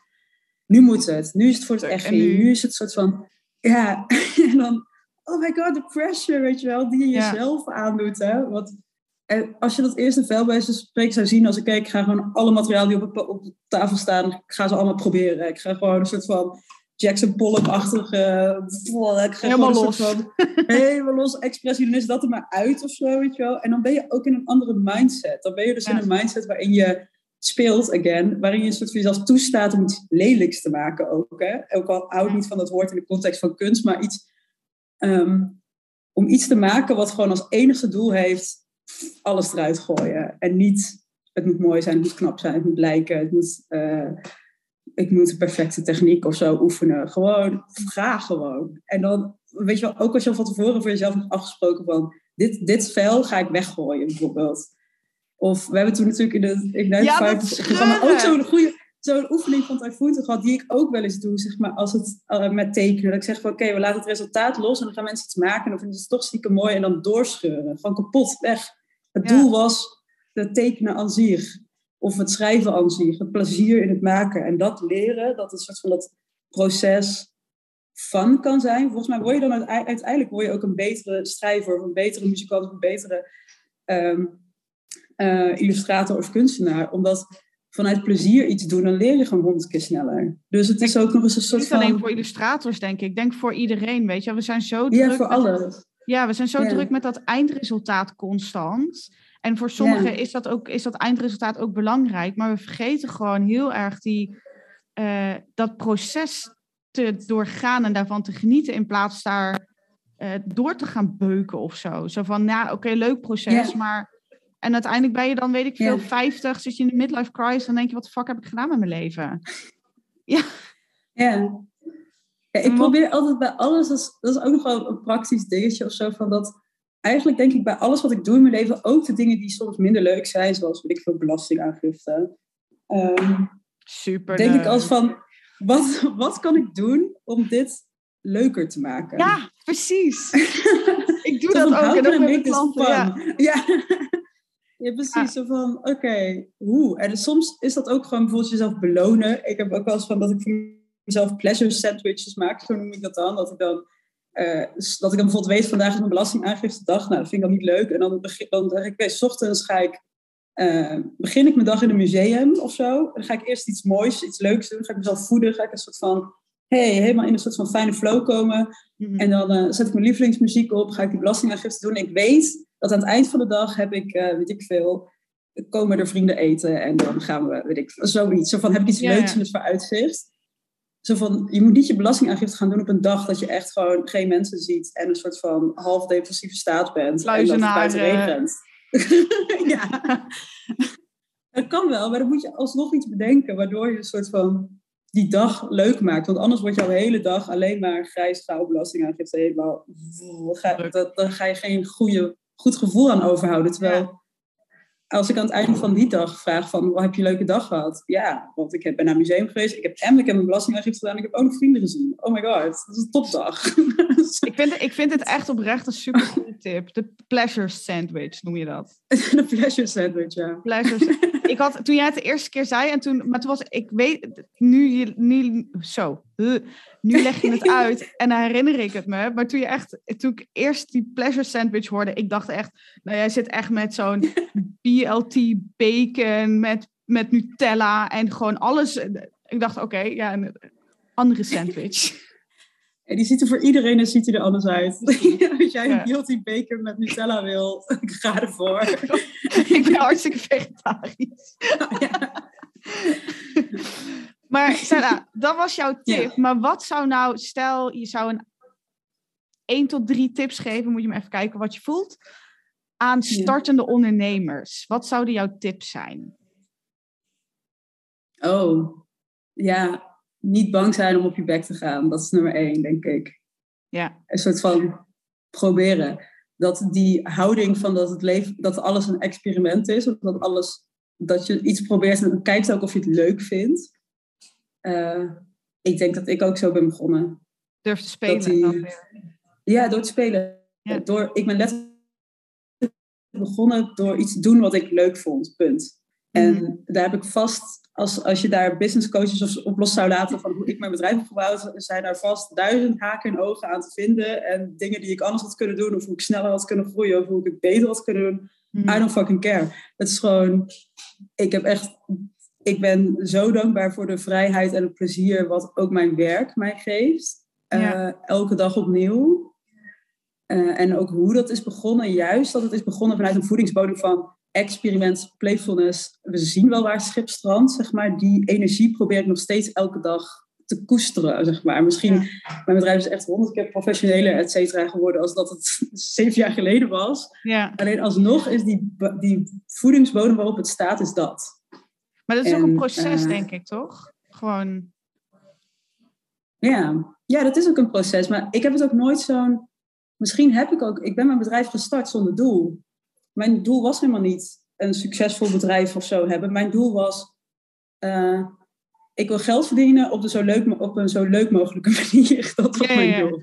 [0.66, 1.34] nu moet het.
[1.34, 2.12] Nu is het voor het En echt.
[2.12, 2.38] nu?
[2.38, 3.28] Nu is het soort van,
[3.60, 4.06] ja.
[4.52, 4.86] en dan,
[5.24, 6.89] oh my god, de pressure, weet je wel.
[6.89, 7.32] Die je Ja.
[7.32, 8.50] jezelf aandoet, hè.
[8.50, 8.78] Want
[9.26, 11.89] en als je dat eerste vel bij ze spreken zou zien als ik kijk, ik
[11.89, 15.47] ga gewoon alle materiaal die op, op de tafel staan, ik ga ze allemaal proberen.
[15.47, 16.60] Ik ga gewoon een soort van
[17.02, 18.18] Jackson Pollock-achtige,
[19.39, 19.97] Helemaal los.
[19.97, 20.32] van
[20.68, 23.60] helemaal los expressionist dat er maar uit of zo, weet je wel.
[23.60, 25.43] En dan ben je ook in een andere mindset.
[25.43, 25.91] Dan ben je dus Ja.
[25.91, 29.84] in een mindset waarin je speelt, again, waarin je een soort van jezelf toestaat om
[29.84, 31.76] iets lelijks te maken ook, hè.
[31.78, 34.32] Ook al hou ik niet van dat woord in de context van kunst, maar iets,
[34.97, 35.43] ehm,
[36.14, 38.58] om iets te maken wat gewoon als enige doel heeft,
[39.22, 40.36] alles eruit gooien.
[40.39, 43.66] En niet, het moet mooi zijn, het moet knap zijn, het moet lijken, het moet,
[43.68, 44.10] eh,
[44.94, 47.10] ik moet de perfecte techniek of zo oefenen.
[47.10, 48.82] Gewoon, ga gewoon.
[48.86, 51.86] En dan, weet je wel, ook als je al van tevoren voor jezelf hebt afgesproken
[51.86, 54.68] van, dit, dit vel ga ik weggooien, bijvoorbeeld.
[55.36, 59.64] Of we hebben toen natuurlijk in de Ignite Ja, programma ook zo'n goede zo'n oefening
[59.64, 62.74] van Typhoon gehad, die ik ook wel eens doe, zeg maar, als het eh, met
[62.74, 63.04] tekenen.
[63.04, 65.36] Dat ik zeg van, oké, we laten het resultaat los en dan gaan mensen iets
[65.36, 67.78] maken en dan vinden ze het toch stiekem mooi en dan doorscheuren.
[67.80, 68.70] Gewoon kapot, weg.
[69.12, 69.42] Het Ja.
[69.42, 71.58] doel was het tekenen aan zich.
[72.00, 73.18] Of het schrijven aan zich.
[73.18, 74.45] Het plezier in het maken.
[74.45, 76.14] En dat leren, dat een soort van dat
[76.50, 77.34] proces
[77.93, 78.88] fun kan zijn.
[78.88, 81.93] Volgens mij word je dan uite- uiteindelijk word je ook een betere schrijver of een
[81.93, 83.28] betere muzikant of een betere
[83.86, 84.26] ehm,
[85.16, 86.91] eh, illustrator of kunstenaar.
[86.91, 87.28] Omdat
[87.70, 90.38] vanuit plezier iets doen, dan leer je gewoon honderd keer sneller.
[90.47, 92.00] Dus het is ook nog eens een soort Niet alleen van...
[92.00, 93.10] voor illustrators, denk ik.
[93.10, 94.34] Ik denk voor iedereen, weet je.
[94.34, 95.10] We zijn zo druk.
[95.10, 95.86] Ja, voor.
[96.06, 96.70] Ja, we zijn zo Ja.
[96.70, 99.10] druk met dat eindresultaat constant.
[99.42, 100.18] En voor sommigen Ja.
[100.18, 102.36] is, dat ook, is dat eindresultaat ook belangrijk.
[102.36, 104.38] Maar we vergeten gewoon heel erg die,
[104.94, 106.54] eh, dat proces
[106.92, 108.74] te doorgaan en daarvan te genieten.
[108.74, 109.68] In plaats daar
[110.16, 112.08] eh, door te gaan beuken of zo.
[112.08, 113.78] Zo van, ja, oké, leuk proces, Ja.
[113.78, 114.18] maar...
[114.60, 116.02] En uiteindelijk ben je dan, weet ik veel, Ja.
[116.02, 117.68] 50, zit je in de midlife crisis...
[117.68, 119.40] en denk je, wat de fuck heb ik gedaan met mijn leven?
[120.24, 120.42] Ja.
[121.14, 121.60] ja
[122.52, 125.86] ik probeer altijd bij alles, dat is, dat is ook nog wel een praktisch dingetje
[125.86, 126.62] of zo, van dat
[127.02, 129.50] eigenlijk denk ik bij alles wat ik doe in mijn leven, ook de dingen die
[129.50, 132.38] soms minder leuk zijn, zoals weet ik veel belastingaangifte,
[132.88, 133.45] ehm,
[133.89, 135.18] Super denk ik als van,
[135.58, 137.88] wat, wat kan ik doen om dit
[138.22, 139.18] leuker te maken?
[139.18, 140.32] Ja, precies.
[141.32, 141.95] ik doe dat ook.
[141.95, 142.84] En ook I met mijn this klanten.
[142.84, 143.16] Ja.
[143.38, 143.64] Ja.
[144.78, 145.32] Ja, precies.
[145.32, 147.00] Zo van, oké, hoe?
[147.00, 149.50] En soms is dat ook gewoon bijvoorbeeld jezelf belonen.
[149.50, 150.54] Ik heb ook wel eens van dat ik voor
[151.04, 153.36] mezelf pleasure sandwiches maak, zo noem ik dat dan.
[153.36, 153.86] Dat ik dan,
[154.74, 157.10] dus dat ik dan bijvoorbeeld weet, vandaag is mijn belastingaangifte dag.
[157.10, 157.90] Nou, dat vind ik dan niet leuk.
[157.90, 160.04] En dan, begin, dan zeg ik, oké, s ochtends ga ik,
[160.54, 163.06] eh, begin ik mijn dag in een museum of zo.
[163.06, 164.86] En dan ga ik eerst iets moois, iets leuks doen.
[164.86, 165.54] Ga ik mezelf voeden.
[165.54, 166.34] Ga ik een soort van,
[166.68, 168.68] hey, helemaal in een soort van fijne flow komen.
[168.96, 169.20] Mhm.
[169.20, 171.96] En dan eh, zet ik mijn lievelingsmuziek op, ga ik die belastingaangifte doen.
[171.96, 175.10] Ik weet dat aan het eind van de dag heb ik, weet ik veel,
[175.70, 178.50] komen er vrienden eten en dan gaan we, weet ik zoiets.
[178.50, 179.34] Zo van, heb ik iets Ja, leuks ja.
[179.34, 180.39] in het vooruitzicht.
[181.02, 183.72] Zo van, je moet niet je belastingaangifte gaan doen op een dag dat je echt
[183.72, 187.26] gewoon geen mensen ziet en een soort van half depressieve staat bent.
[187.26, 188.52] En dat het regent.
[189.74, 190.02] ja.
[191.50, 194.80] Dat kan wel, maar dan moet je alsnog iets bedenken waardoor je een soort van
[195.06, 196.26] die dag leuk maakt.
[196.26, 199.86] Want anders wordt jouw hele dag alleen maar grijs, grauw, belastingaangifte helemaal...
[200.52, 203.72] Ga, dat, dan ga je geen goede, goed gevoel aan overhouden.
[203.72, 204.22] Terwijl
[205.10, 207.43] als ik aan het einde van die dag vraag van, wat heb je een leuke
[207.43, 208.03] dag gehad?
[208.05, 210.99] Ja, want ik ben naar het museum geweest, ik heb en ik heb mijn belastingaangifte
[210.99, 212.14] gedaan, ik heb ook nog vrienden gezien.
[212.16, 213.66] Oh my god, dat is een topdag.
[214.39, 216.93] Ik vind, ik vind het echt oprecht een super goede tip.
[216.93, 218.99] De pleasure sandwich noem je dat.
[219.07, 220.60] De pleasure sandwich, ja.
[220.64, 221.18] Pleasure
[221.53, 223.89] ik had, toen jij het de eerste keer zei, en toen, maar toen was ik
[223.89, 226.60] weet, nu, nu, zo, huh,
[227.02, 229.32] nu leg je het uit en dan herinner ik het me.
[229.36, 232.72] Maar toen je echt, toen ik eerst die pleasure sandwich hoorde, ik dacht echt,
[233.04, 234.34] nou jij zit echt met zo'n
[234.82, 235.36] BLT
[235.78, 238.96] bacon, met, met Nutella en gewoon alles.
[239.46, 240.56] Ik dacht, oké, ja, een
[241.14, 242.12] andere sandwich.
[243.04, 245.00] En die ziet er voor iedereen en ziet hij er anders uit.
[245.60, 248.82] Als jij een guilty bacon met Nutella wil, ga ervoor.
[249.78, 251.56] ik ben hartstikke vegetarisch.
[252.00, 252.52] ja.
[254.50, 256.32] Maar Sarah, dat was jouw tip.
[256.32, 256.41] Ja.
[256.41, 258.47] Maar wat zou nou, stel je zou een
[259.66, 262.18] 1 tot 3 tips geven, moet je maar even kijken wat je voelt,
[262.97, 264.86] aan startende ondernemers.
[264.88, 266.38] Wat zouden jouw tips zijn?
[268.39, 269.00] Oh,
[269.54, 270.08] ja.
[270.39, 272.10] niet bang zijn om op je bek te gaan.
[272.10, 273.41] Dat is nummer één, denk ik.
[273.89, 274.24] Ja.
[274.26, 275.06] Een soort van
[275.50, 276.28] proberen.
[276.56, 280.08] Dat die houding van dat, het leven, dat alles een experiment is.
[280.08, 280.86] Of dat, alles,
[281.16, 283.99] dat je iets probeert en kijkt ook of je het leuk vindt.
[284.82, 285.32] Uh,
[285.82, 287.48] ik denk dat ik ook zo ben begonnen.
[287.82, 289.08] Durf te spelen die, dan weer.
[289.64, 290.58] Ja, door te spelen.
[290.82, 290.98] Ja.
[290.98, 291.90] Door, ik ben letterlijk
[293.30, 295.54] begonnen door iets te doen wat ik leuk vond.
[295.58, 296.00] Punt.
[296.32, 296.72] En mhm.
[296.86, 300.52] daar heb ik vast, als, als je daar business coaches op los zou laten van
[300.52, 303.92] hoe ik mijn bedrijf heb gebouwd, zijn daar vast duizend haken en ogen aan te
[303.92, 304.44] vinden.
[304.44, 307.22] En dingen die ik anders had kunnen doen, of hoe ik sneller had kunnen groeien,
[307.22, 308.50] of hoe ik het beter had kunnen doen.
[308.70, 308.90] Mhm.
[308.90, 309.68] I don't fucking care.
[309.98, 310.70] Het is gewoon,
[311.36, 311.98] ik heb echt,
[312.64, 316.78] ik ben zo dankbaar voor de vrijheid en het plezier wat ook mijn werk mij
[316.78, 317.47] geeft.
[317.74, 319.55] Uh, elke dag opnieuw.
[320.47, 323.97] Uh, en ook hoe dat is begonnen, juist dat het is begonnen vanuit een voedingsbodem
[323.97, 326.20] van experiment, playfulness.
[326.22, 328.18] We zien wel waar het schip strandt, zeg maar.
[328.18, 331.84] Die energie probeer ik nog steeds elke dag te koesteren, zeg maar.
[331.84, 332.14] Misschien,
[332.66, 335.80] mijn bedrijf is echt honderd keer professioneler, et cetera, geworden als dat het
[336.16, 337.28] zeven jaar geleden was.
[337.41, 337.74] Ja.
[337.76, 341.59] Alleen alsnog is die, die voedingsbodem waarop het staat, is dat.
[342.30, 344.12] Maar dat is ook een proces, uh, denk ik, toch?
[344.28, 344.92] Gewoon...
[346.58, 347.16] Ja.
[347.26, 348.28] ja, dat is ook een proces.
[348.28, 349.70] Maar ik heb het ook nooit zo'n...
[350.16, 351.00] Misschien heb ik ook...
[351.00, 352.80] Ik ben mijn bedrijf gestart zonder doel
[353.40, 356.52] mijn doel was helemaal niet een succesvol bedrijf of zo hebben.
[356.52, 357.34] Mijn doel was,
[358.00, 358.48] uh,
[359.14, 362.54] ik wil geld verdienen op, de zo leuk, op een zo leuk mogelijke manier.
[362.56, 363.42] Dat was mijn doel.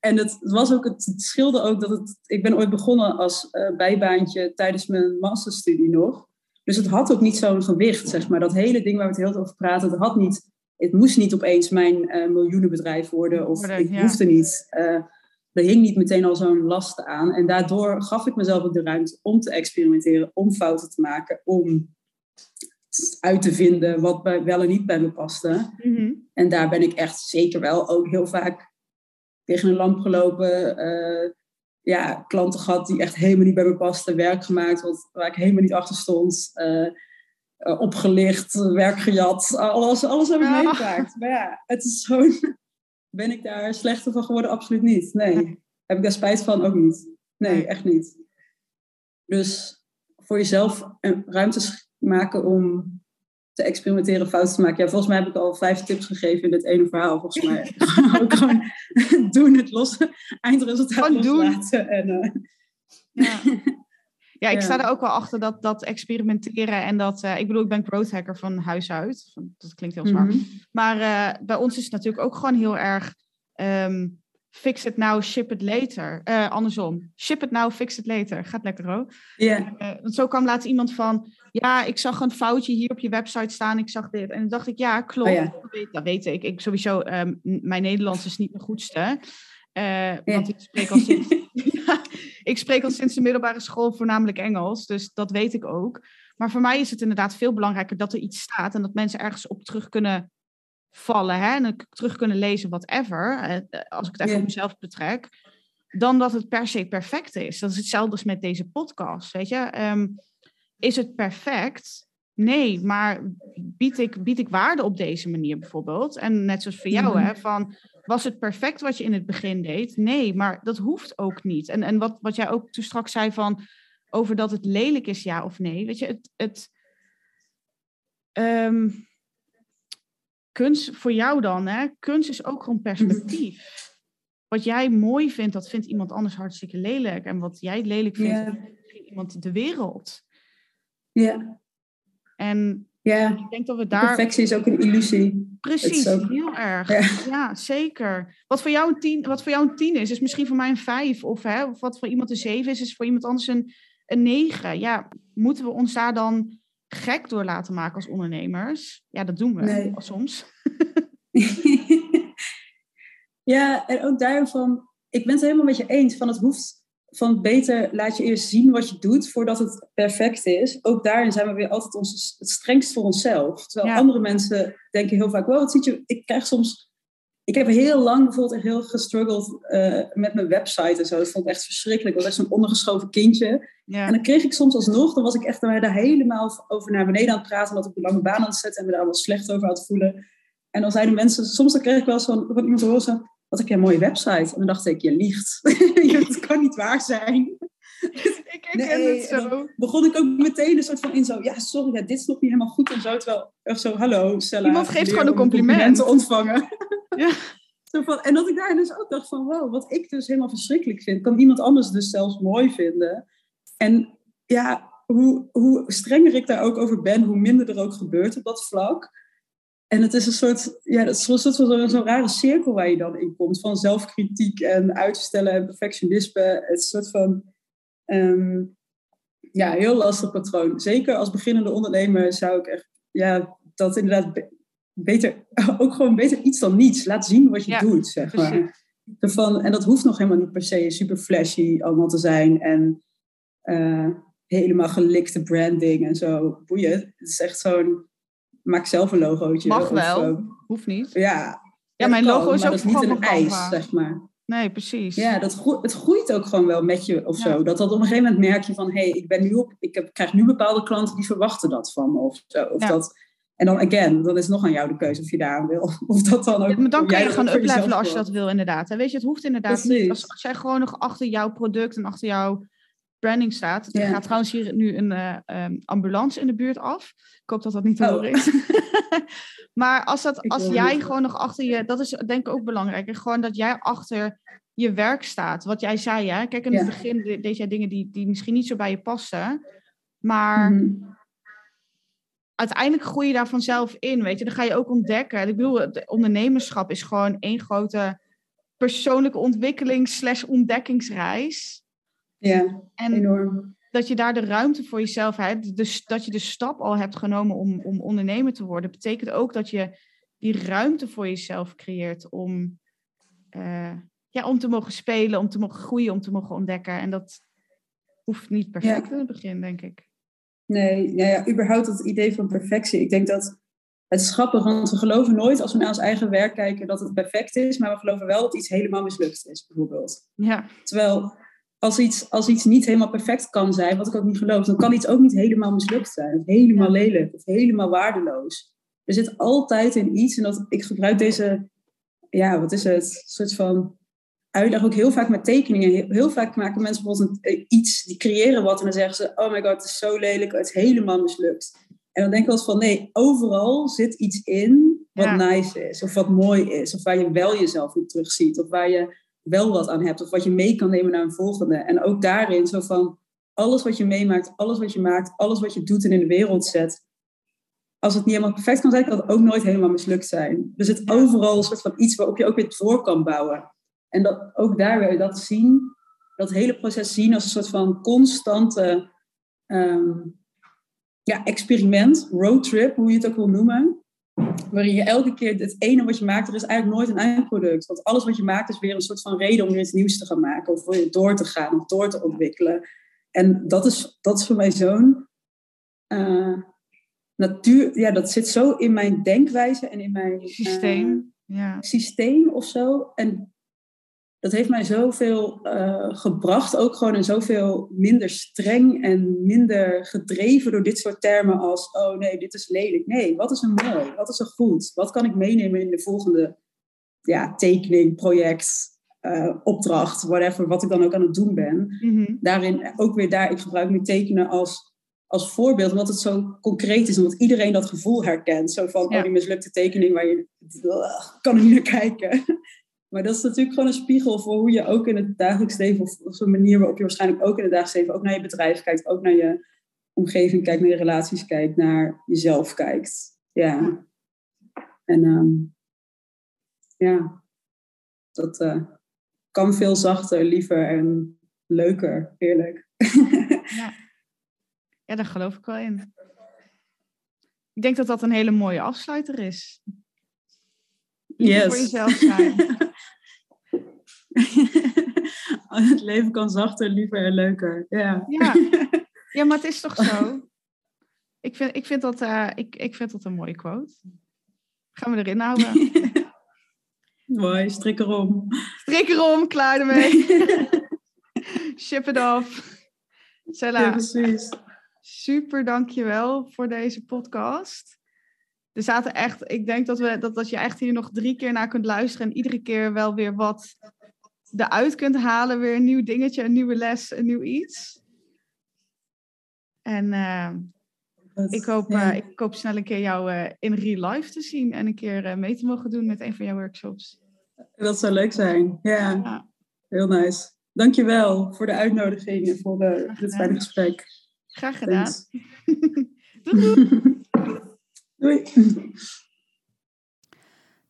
[0.00, 3.76] En het was ook, het scheelde ook dat het, ik ben ooit begonnen als uh,
[3.76, 6.28] bijbaantje tijdens mijn masterstudie nog.
[6.64, 8.40] Dus het had ook niet zo'n gewicht, zeg maar.
[8.40, 11.16] Dat hele ding waar we het heel veel over praten, het had niet, het moest
[11.16, 13.48] niet opeens mijn uh, miljoenenbedrijf worden.
[13.48, 14.00] Of ik ja.
[14.00, 14.66] hoefde niet.
[14.70, 15.02] Uh,
[15.52, 17.32] er hing niet meteen al zo'n last aan.
[17.32, 21.40] En daardoor gaf ik mezelf ook de ruimte om te experimenteren, om fouten te maken,
[21.44, 21.94] om
[23.20, 25.70] uit te vinden wat bij, wel en niet bij me paste.
[25.76, 26.12] Mhm.
[26.34, 28.72] En daar ben ik echt zeker wel ook heel vaak
[29.44, 30.78] tegen een lamp gelopen.
[30.78, 31.30] Uh,
[31.82, 34.16] ja, klanten gehad die echt helemaal niet bij me pasten.
[34.16, 36.50] Werk gemaakt wat, waar ik helemaal niet achter stond.
[36.54, 36.86] Uh,
[37.58, 39.56] uh, opgelicht, werk gejat.
[39.56, 40.62] Alles, alles heb ik ja.
[40.62, 41.16] meegemaakt.
[41.16, 42.38] Maar ja, het is zo'n
[43.16, 44.50] ben ik daar slechter van geworden?
[44.50, 45.14] Absoluut niet.
[45.14, 45.62] Nee.
[45.86, 46.64] Heb ik daar spijt van?
[46.64, 47.08] Ook niet.
[47.36, 48.18] Nee, echt niet.
[49.24, 49.80] Dus
[50.16, 50.90] voor jezelf
[51.26, 52.84] ruimtes maken om
[53.60, 54.84] te experimenteren, fouten te maken.
[54.84, 57.20] Ja, volgens mij heb ik al vijf tips gegeven in dit ene verhaal.
[57.20, 57.74] Volgens mij
[58.20, 58.62] ook gewoon
[59.36, 59.98] doen, het los,
[60.40, 61.88] eindresultaat gewoon loslaten.
[61.88, 62.30] En, uh...
[63.12, 63.40] ja.
[64.40, 67.24] Ja, ik sta er ook wel achter dat, dat experimenteren en dat...
[67.24, 69.32] Uh, ik bedoel, ik ben growth hacker van huis uit.
[69.58, 70.26] Dat klinkt heel zwaar.
[70.26, 70.38] Mhm.
[70.70, 73.14] Maar uh, bij ons is het natuurlijk ook gewoon heel erg...
[73.60, 76.20] Um, fix it now, ship it later.
[76.24, 77.12] Uh, andersom.
[77.16, 78.44] Ship it now, fix it later.
[78.44, 79.06] Gaat lekker hoor.
[79.36, 79.74] Ja.
[79.78, 81.32] want zo kwam laatst iemand van...
[81.52, 83.78] Ja, ik zag een foutje hier op je website staan.
[83.78, 84.30] Ik zag dit.
[84.30, 85.28] En dan dacht ik, ja, klopt.
[85.28, 85.52] Oh, ja.
[85.92, 86.42] Dat weet ik.
[86.42, 89.18] ik sowieso, um, mijn Nederlands is niet mijn goedste.
[89.72, 91.28] Uh, want ik spreek al sinds,
[92.42, 96.06] ik spreek al sinds de middelbare school voornamelijk Engels, dus dat weet ik ook.
[96.36, 99.20] Maar voor mij is het inderdaad veel belangrijker dat er iets staat en dat mensen
[99.20, 100.30] ergens op terug kunnen
[100.90, 105.28] vallen hè, en terug kunnen lezen, whatever, uh, als ik het even op mezelf betrek,
[105.88, 107.58] dan dat het per se perfect is.
[107.58, 109.80] Dat is hetzelfde als met deze podcast, weet je.
[109.80, 110.18] Um,
[110.78, 112.08] is het perfect?
[112.34, 116.18] Nee, maar bied ik, bied ik waarde op deze manier bijvoorbeeld?
[116.18, 117.26] En net zoals voor jou, Mhm.
[117.26, 117.74] hè, van
[118.04, 119.96] was het perfect wat je in het begin deed?
[119.96, 121.68] Nee, maar dat hoeft ook niet.
[121.68, 123.62] En, en wat, wat jij ook toen straks zei van
[124.10, 125.86] over dat het lelijk is, ja of nee.
[125.86, 126.70] Weet je, het, het
[128.32, 128.88] ehm,
[130.52, 131.86] kunst voor jou dan, hè?
[131.98, 133.88] Kunst is ook gewoon perspectief.
[134.48, 137.24] Wat jij mooi vindt, dat vindt iemand anders hartstikke lelijk.
[137.24, 138.50] En wat jij lelijk vindt,
[138.86, 140.22] vindt iemand de wereld.
[141.12, 141.60] Ja.
[142.36, 145.58] En ja, ik denk dat we daar perfectie is ook een illusie.
[145.60, 146.88] Precies, ook- heel erg.
[146.88, 147.30] Ja.
[147.30, 147.54] Ja.
[147.54, 148.44] zeker.
[148.46, 150.68] Wat voor, jou een tien, wat voor jou een tien is, is misschien voor mij
[150.68, 151.24] een vijf.
[151.24, 153.72] Of, hè, of wat voor iemand een zeven is, is voor iemand anders een,
[154.06, 154.78] een negen.
[154.78, 156.59] Ja, moeten we ons daar dan
[156.94, 159.04] gek door laten maken als ondernemers?
[159.08, 159.92] Ja, dat doen we Nee.
[159.96, 160.44] soms.
[163.42, 166.16] ja, en ook daarvan, ik ben het helemaal met je eens.
[166.16, 170.46] Van het hoeft van beter laat je eerst zien wat je doet voordat het perfect
[170.46, 170.84] is.
[170.84, 173.66] Ook daarin zijn we weer altijd ons, het strengst voor onszelf.
[173.66, 174.00] Terwijl Ja.
[174.00, 176.89] andere mensen denken heel vaak, wow, wat ziet je, ik krijg soms...
[177.50, 181.18] Ik heb heel lang bijvoorbeeld echt heel gestruggeld eh, met mijn website en zo.
[181.18, 182.16] Dat vond ik echt verschrikkelijk.
[182.16, 183.68] Ik was echt zo'n ondergeschoven kindje.
[183.84, 184.06] Ja.
[184.06, 187.30] En dan kreeg ik soms alsnog, dan was ik echt daar helemaal over naar beneden
[187.30, 189.14] aan het praten, omdat ik een lange baan aan het zetten en me daar wel
[189.14, 190.26] slecht over had voelen.
[190.70, 193.00] En dan zeiden mensen, soms dan kreeg ik wel eens van, van iemand te horen,
[193.00, 194.30] zo, wat heb jij een mooie website.
[194.52, 195.58] En dan dacht ik, je liegt.
[196.28, 197.58] dat kan niet waar zijn.
[198.56, 199.66] ik herken het zo.
[199.76, 202.40] begon ik ook meteen een soort van in zo, ja, sorry, ja, dit is nog
[202.40, 203.16] niet helemaal goed en zo.
[203.16, 204.66] Terwijl, echt zo, hallo, Stella.
[204.66, 205.96] Iemand geeft gewoon een compliment.
[205.96, 206.68] te ontvangen.
[207.16, 207.30] Ja.
[207.82, 210.48] zo van, en dat ik daar dus ook dacht van, wow, wat ik dus helemaal
[210.48, 213.26] verschrikkelijk vind, kan iemand anders dus zelfs mooi vinden.
[213.76, 218.36] En ja, hoe, hoe strenger ik daar ook over ben, hoe minder er ook gebeurt
[218.36, 219.10] op dat vlak.
[219.86, 222.90] En het is een soort, ja, dat is een soort van zo'n rare cirkel waar
[222.90, 223.60] je dan in komt.
[223.60, 226.64] Van zelfkritiek en uitstellen en perfectionisme.
[226.66, 227.42] Het soort van,
[228.10, 228.64] ehm,
[229.52, 230.80] ja, heel lastig patroon.
[230.80, 234.48] Zeker als beginnende ondernemer zou ik echt, ja, dat inderdaad
[234.92, 235.46] beter,
[235.78, 237.04] ook gewoon beter iets dan niets.
[237.04, 238.78] Laat zien wat je doet, zeg maar.
[239.18, 242.60] Ervan, en dat hoeft nog helemaal niet per se super flashy allemaal te zijn.
[242.60, 243.02] En
[243.64, 244.08] uh,
[244.46, 246.62] helemaal gelikte branding en zo.
[246.66, 247.12] Boeien.
[247.16, 248.08] Het is echt zo'n
[248.62, 249.68] maak zelf een logootje.
[249.68, 251.12] Mag wel, hoeft niet.
[251.12, 251.60] Ja,
[251.96, 254.29] ja mijn logo is ook is niet een ijs, zeg maar.
[254.50, 255.14] Nee, precies.
[255.14, 257.62] Ja, dat groeit, het groeit ook gewoon wel met je of zo.
[257.62, 258.86] Dat, dat op een gegeven moment merk je van...
[258.86, 261.92] hé, hey, ik, ben nu op, ik heb, krijg nu bepaalde klanten die verwachten dat
[261.92, 262.18] van me.
[262.18, 262.62] Of zo.
[262.62, 263.18] Of dat,
[263.56, 265.90] en dan again, dan is nog aan jou de keuze of je daar aan wil.
[266.06, 266.76] Of dat dan ook...
[266.76, 268.88] maar dan kan je gewoon uplevelen als je dat wil, inderdaad.
[268.88, 270.10] weet je, het hoeft inderdaad niet.
[270.10, 272.66] Als, als jij gewoon nog achter jouw product en achter jouw
[273.20, 273.94] branding staat.
[273.94, 277.12] Er gaat trouwens hier nu een uh, ambulance in de buurt af.
[277.16, 278.10] Ik hoop dat dat niet te oh.
[278.10, 278.50] horen is.
[279.80, 281.84] maar als, dat, als jij gewoon nog achter je...
[281.84, 283.16] Dat is denk ik ook belangrijk.
[283.16, 284.40] Gewoon dat jij achter
[284.74, 285.64] je werk staat.
[285.64, 286.46] Wat jij zei, hè?
[286.46, 289.66] Kijk, in het begin deed jij dingen die, die misschien niet zo bij je passen.
[290.18, 290.72] Maar...
[290.72, 291.08] Mhm.
[292.54, 294.44] Uiteindelijk groei je daar vanzelf in, weet je.
[294.44, 295.48] Dan ga je ook ontdekken.
[295.48, 298.18] Ik bedoel, het ondernemerschap is gewoon één grote
[298.76, 301.79] persoonlijke ontwikkeling slash ontdekkingsreis.
[302.40, 303.76] Ja, en enorm.
[303.90, 305.76] Dat je daar de ruimte voor jezelf hebt.
[305.76, 308.90] Dus dat je de stap al hebt genomen om, om ondernemer te worden.
[308.90, 309.98] Betekent ook dat je
[310.38, 312.78] die ruimte voor jezelf creëert om,
[313.56, 313.92] uh,
[314.28, 317.00] ja, om te mogen spelen, om te mogen groeien, om te mogen ontdekken.
[317.00, 317.40] En dat
[318.24, 320.08] hoeft niet perfect in het begin, denk ik.
[320.66, 323.00] Nee, ja, ja, überhaupt het idee van perfectie.
[323.00, 323.58] Ik denk dat
[324.08, 327.00] het is grappig, want we geloven nooit als we naar ons eigen werk kijken dat
[327.00, 330.28] het perfect is, maar we geloven wel dat iets helemaal mislukt is, bijvoorbeeld.
[330.34, 330.66] Ja.
[330.82, 331.34] Terwijl
[331.80, 334.76] als iets, als iets niet helemaal perfect kan zijn, wat ik ook niet geloof, dan
[334.76, 336.38] kan iets ook niet helemaal mislukt zijn.
[336.38, 338.74] Of helemaal lelijk, of helemaal waardeloos.
[339.04, 341.68] Er zit altijd in iets, en dat, ik gebruik deze,
[342.30, 343.98] ja, wat is het, soort van
[344.50, 346.12] uitleg ook heel vaak met tekeningen.
[346.12, 349.32] Heel, vaak maken mensen bijvoorbeeld een, eh, iets, die creëren wat en dan zeggen ze,
[349.34, 351.76] oh my god, het is zo lelijk, het is helemaal mislukt.
[352.12, 356.02] En dan denk ik wel eens van, nee, overal zit iets in wat nice is,
[356.02, 359.70] of wat mooi is, of waar je wel jezelf in terugziet, of waar je wel
[359.70, 360.20] wat aan hebt.
[360.20, 361.76] Of wat je mee kan nemen naar een volgende.
[361.76, 363.18] En ook daarin zo van
[363.54, 366.26] alles wat je meemaakt, alles wat je maakt, alles wat je doet en in de
[366.26, 367.08] wereld zet.
[367.98, 370.72] Als het niet helemaal perfect kan zijn, kan het ook nooit helemaal mislukt zijn.
[370.76, 373.72] Er zit overal een soort van iets waarop je ook weer voor kan bouwen.
[374.08, 375.80] En dat, ook daar wil je dat zien,
[376.36, 379.10] dat hele proces zien als een soort van constante
[379.66, 380.18] ehm,
[381.22, 383.99] ja, experiment, roadtrip, hoe je het ook wil noemen
[384.70, 387.86] waarin je elke keer het ene wat je maakt, er is eigenlijk nooit een eindproduct.
[387.86, 390.18] Want alles wat je maakt is weer een soort van reden om weer iets nieuws
[390.18, 390.72] te gaan maken.
[390.72, 392.88] Of door te gaan of door te ontwikkelen.
[393.30, 395.28] En dat is, dat is voor mij zo'n
[396.12, 396.58] uh,
[397.34, 397.98] natuur.
[397.98, 401.34] Ja, dat zit zo in mijn denkwijze en in mijn systeem.
[401.46, 401.82] Uh, ja.
[401.82, 403.12] systeem of zo.
[403.14, 403.54] En
[404.40, 410.72] dat heeft mij zoveel uh, gebracht, ook gewoon en zoveel minder streng en minder gedreven
[410.72, 413.06] door dit soort termen als, oh nee, dit is lelijk.
[413.06, 414.12] Nee, wat is er mooi?
[414.16, 414.90] Wat is er goed?
[414.94, 416.56] Wat kan ik meenemen in de volgende
[417.20, 421.96] ja, tekening, project, uh, opdracht, whatever, wat ik dan ook aan het doen ben.
[422.00, 422.36] Mhm.
[422.40, 424.94] Daarin ook weer daar, ik gebruik nu tekenen als,
[425.26, 428.72] als voorbeeld, omdat het zo concreet is, omdat iedereen dat gevoel herkent.
[428.72, 430.46] Zo van, oh die mislukte tekening waar je,
[431.40, 432.44] kan er niet naar kijken.
[433.10, 436.00] Maar dat is natuurlijk gewoon een spiegel voor hoe je ook in het dagelijks leven,
[436.00, 438.40] of, of zo'n manier waarop je waarschijnlijk ook in het dagelijks leven, ook naar je
[438.40, 439.66] bedrijf kijkt, ook naar je
[440.12, 443.38] omgeving kijkt, naar je relaties kijkt, naar jezelf kijkt.
[443.52, 444.06] Ja.
[445.04, 445.74] En um,
[446.96, 447.44] ja,
[448.32, 448.82] dat uh,
[449.50, 452.34] kan veel zachter, liever en leuker.
[452.38, 452.88] Heerlijk.
[453.70, 453.92] Ja.
[455.04, 456.14] ja, daar geloof ik wel in.
[457.72, 459.82] Ik denk dat dat een hele mooie afsluiter is.
[461.40, 462.54] Lief voor jezelf zijn.
[465.68, 467.86] het leven kan zachter, liever en leuker.
[467.88, 468.24] Ja.
[468.28, 468.54] ja.
[469.38, 470.40] ja, maar het is toch zo?
[471.40, 473.92] Ik vind, ik, vind dat, uh, ik, ik vind dat een mooie quote.
[474.92, 475.90] Gaan we erin houden.
[477.24, 478.46] Mooi, strik erom.
[478.76, 480.26] Strik erom, klaar ermee.
[481.76, 482.78] Ship it off.
[483.50, 484.52] Cella, ja, precies.
[485.00, 487.99] super dankjewel voor deze podcast.
[488.80, 491.52] Er zaten echt, ik denk dat, we, dat, dat je echt hier nog drie keer
[491.52, 493.76] naar kunt luisteren en iedere keer wel weer wat
[494.56, 495.60] eruit kunt halen.
[495.60, 498.02] Weer een nieuw dingetje, een nieuwe les, een nieuw iets.
[499.82, 500.50] En uh,
[501.48, 502.10] ik, hoop, ja.
[502.10, 504.72] uh, ik hoop snel een keer jou uh, in real life te zien.
[504.72, 507.20] En een keer mee te mogen doen met een van jouw workshops.
[507.74, 508.78] Dat zou leuk zijn.
[508.82, 509.48] Ja, ja.
[509.88, 510.50] heel nice.
[510.72, 512.78] Dankjewel voor de uitnodiging en voor
[513.20, 514.04] dit fijne gesprek.
[514.46, 515.12] Graag gedaan.
[516.42, 517.20] doei.
[518.20, 518.42] doei.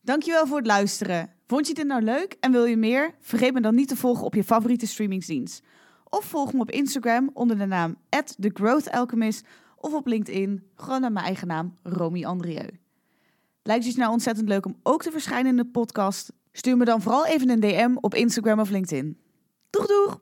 [0.01, 1.29] Dankjewel voor het luisteren.
[1.47, 3.15] Vond je dit nou leuk en wil je meer?
[3.19, 5.63] Vergeet me dan niet te volgen op je favoriete streamingsdienst.
[6.09, 7.97] Of volg me op Instagram onder de naam
[8.39, 12.69] @thegrowthalchemist of op LinkedIn gewoon naar mijn eigen naam Romy Andrieu.
[13.63, 16.33] Lijkt het je nou ontzettend leuk om ook te verschijnen in de podcast?
[16.51, 19.17] Stuur me dan vooral even een DM op Instagram of LinkedIn.
[19.69, 20.19] Doeg doeg!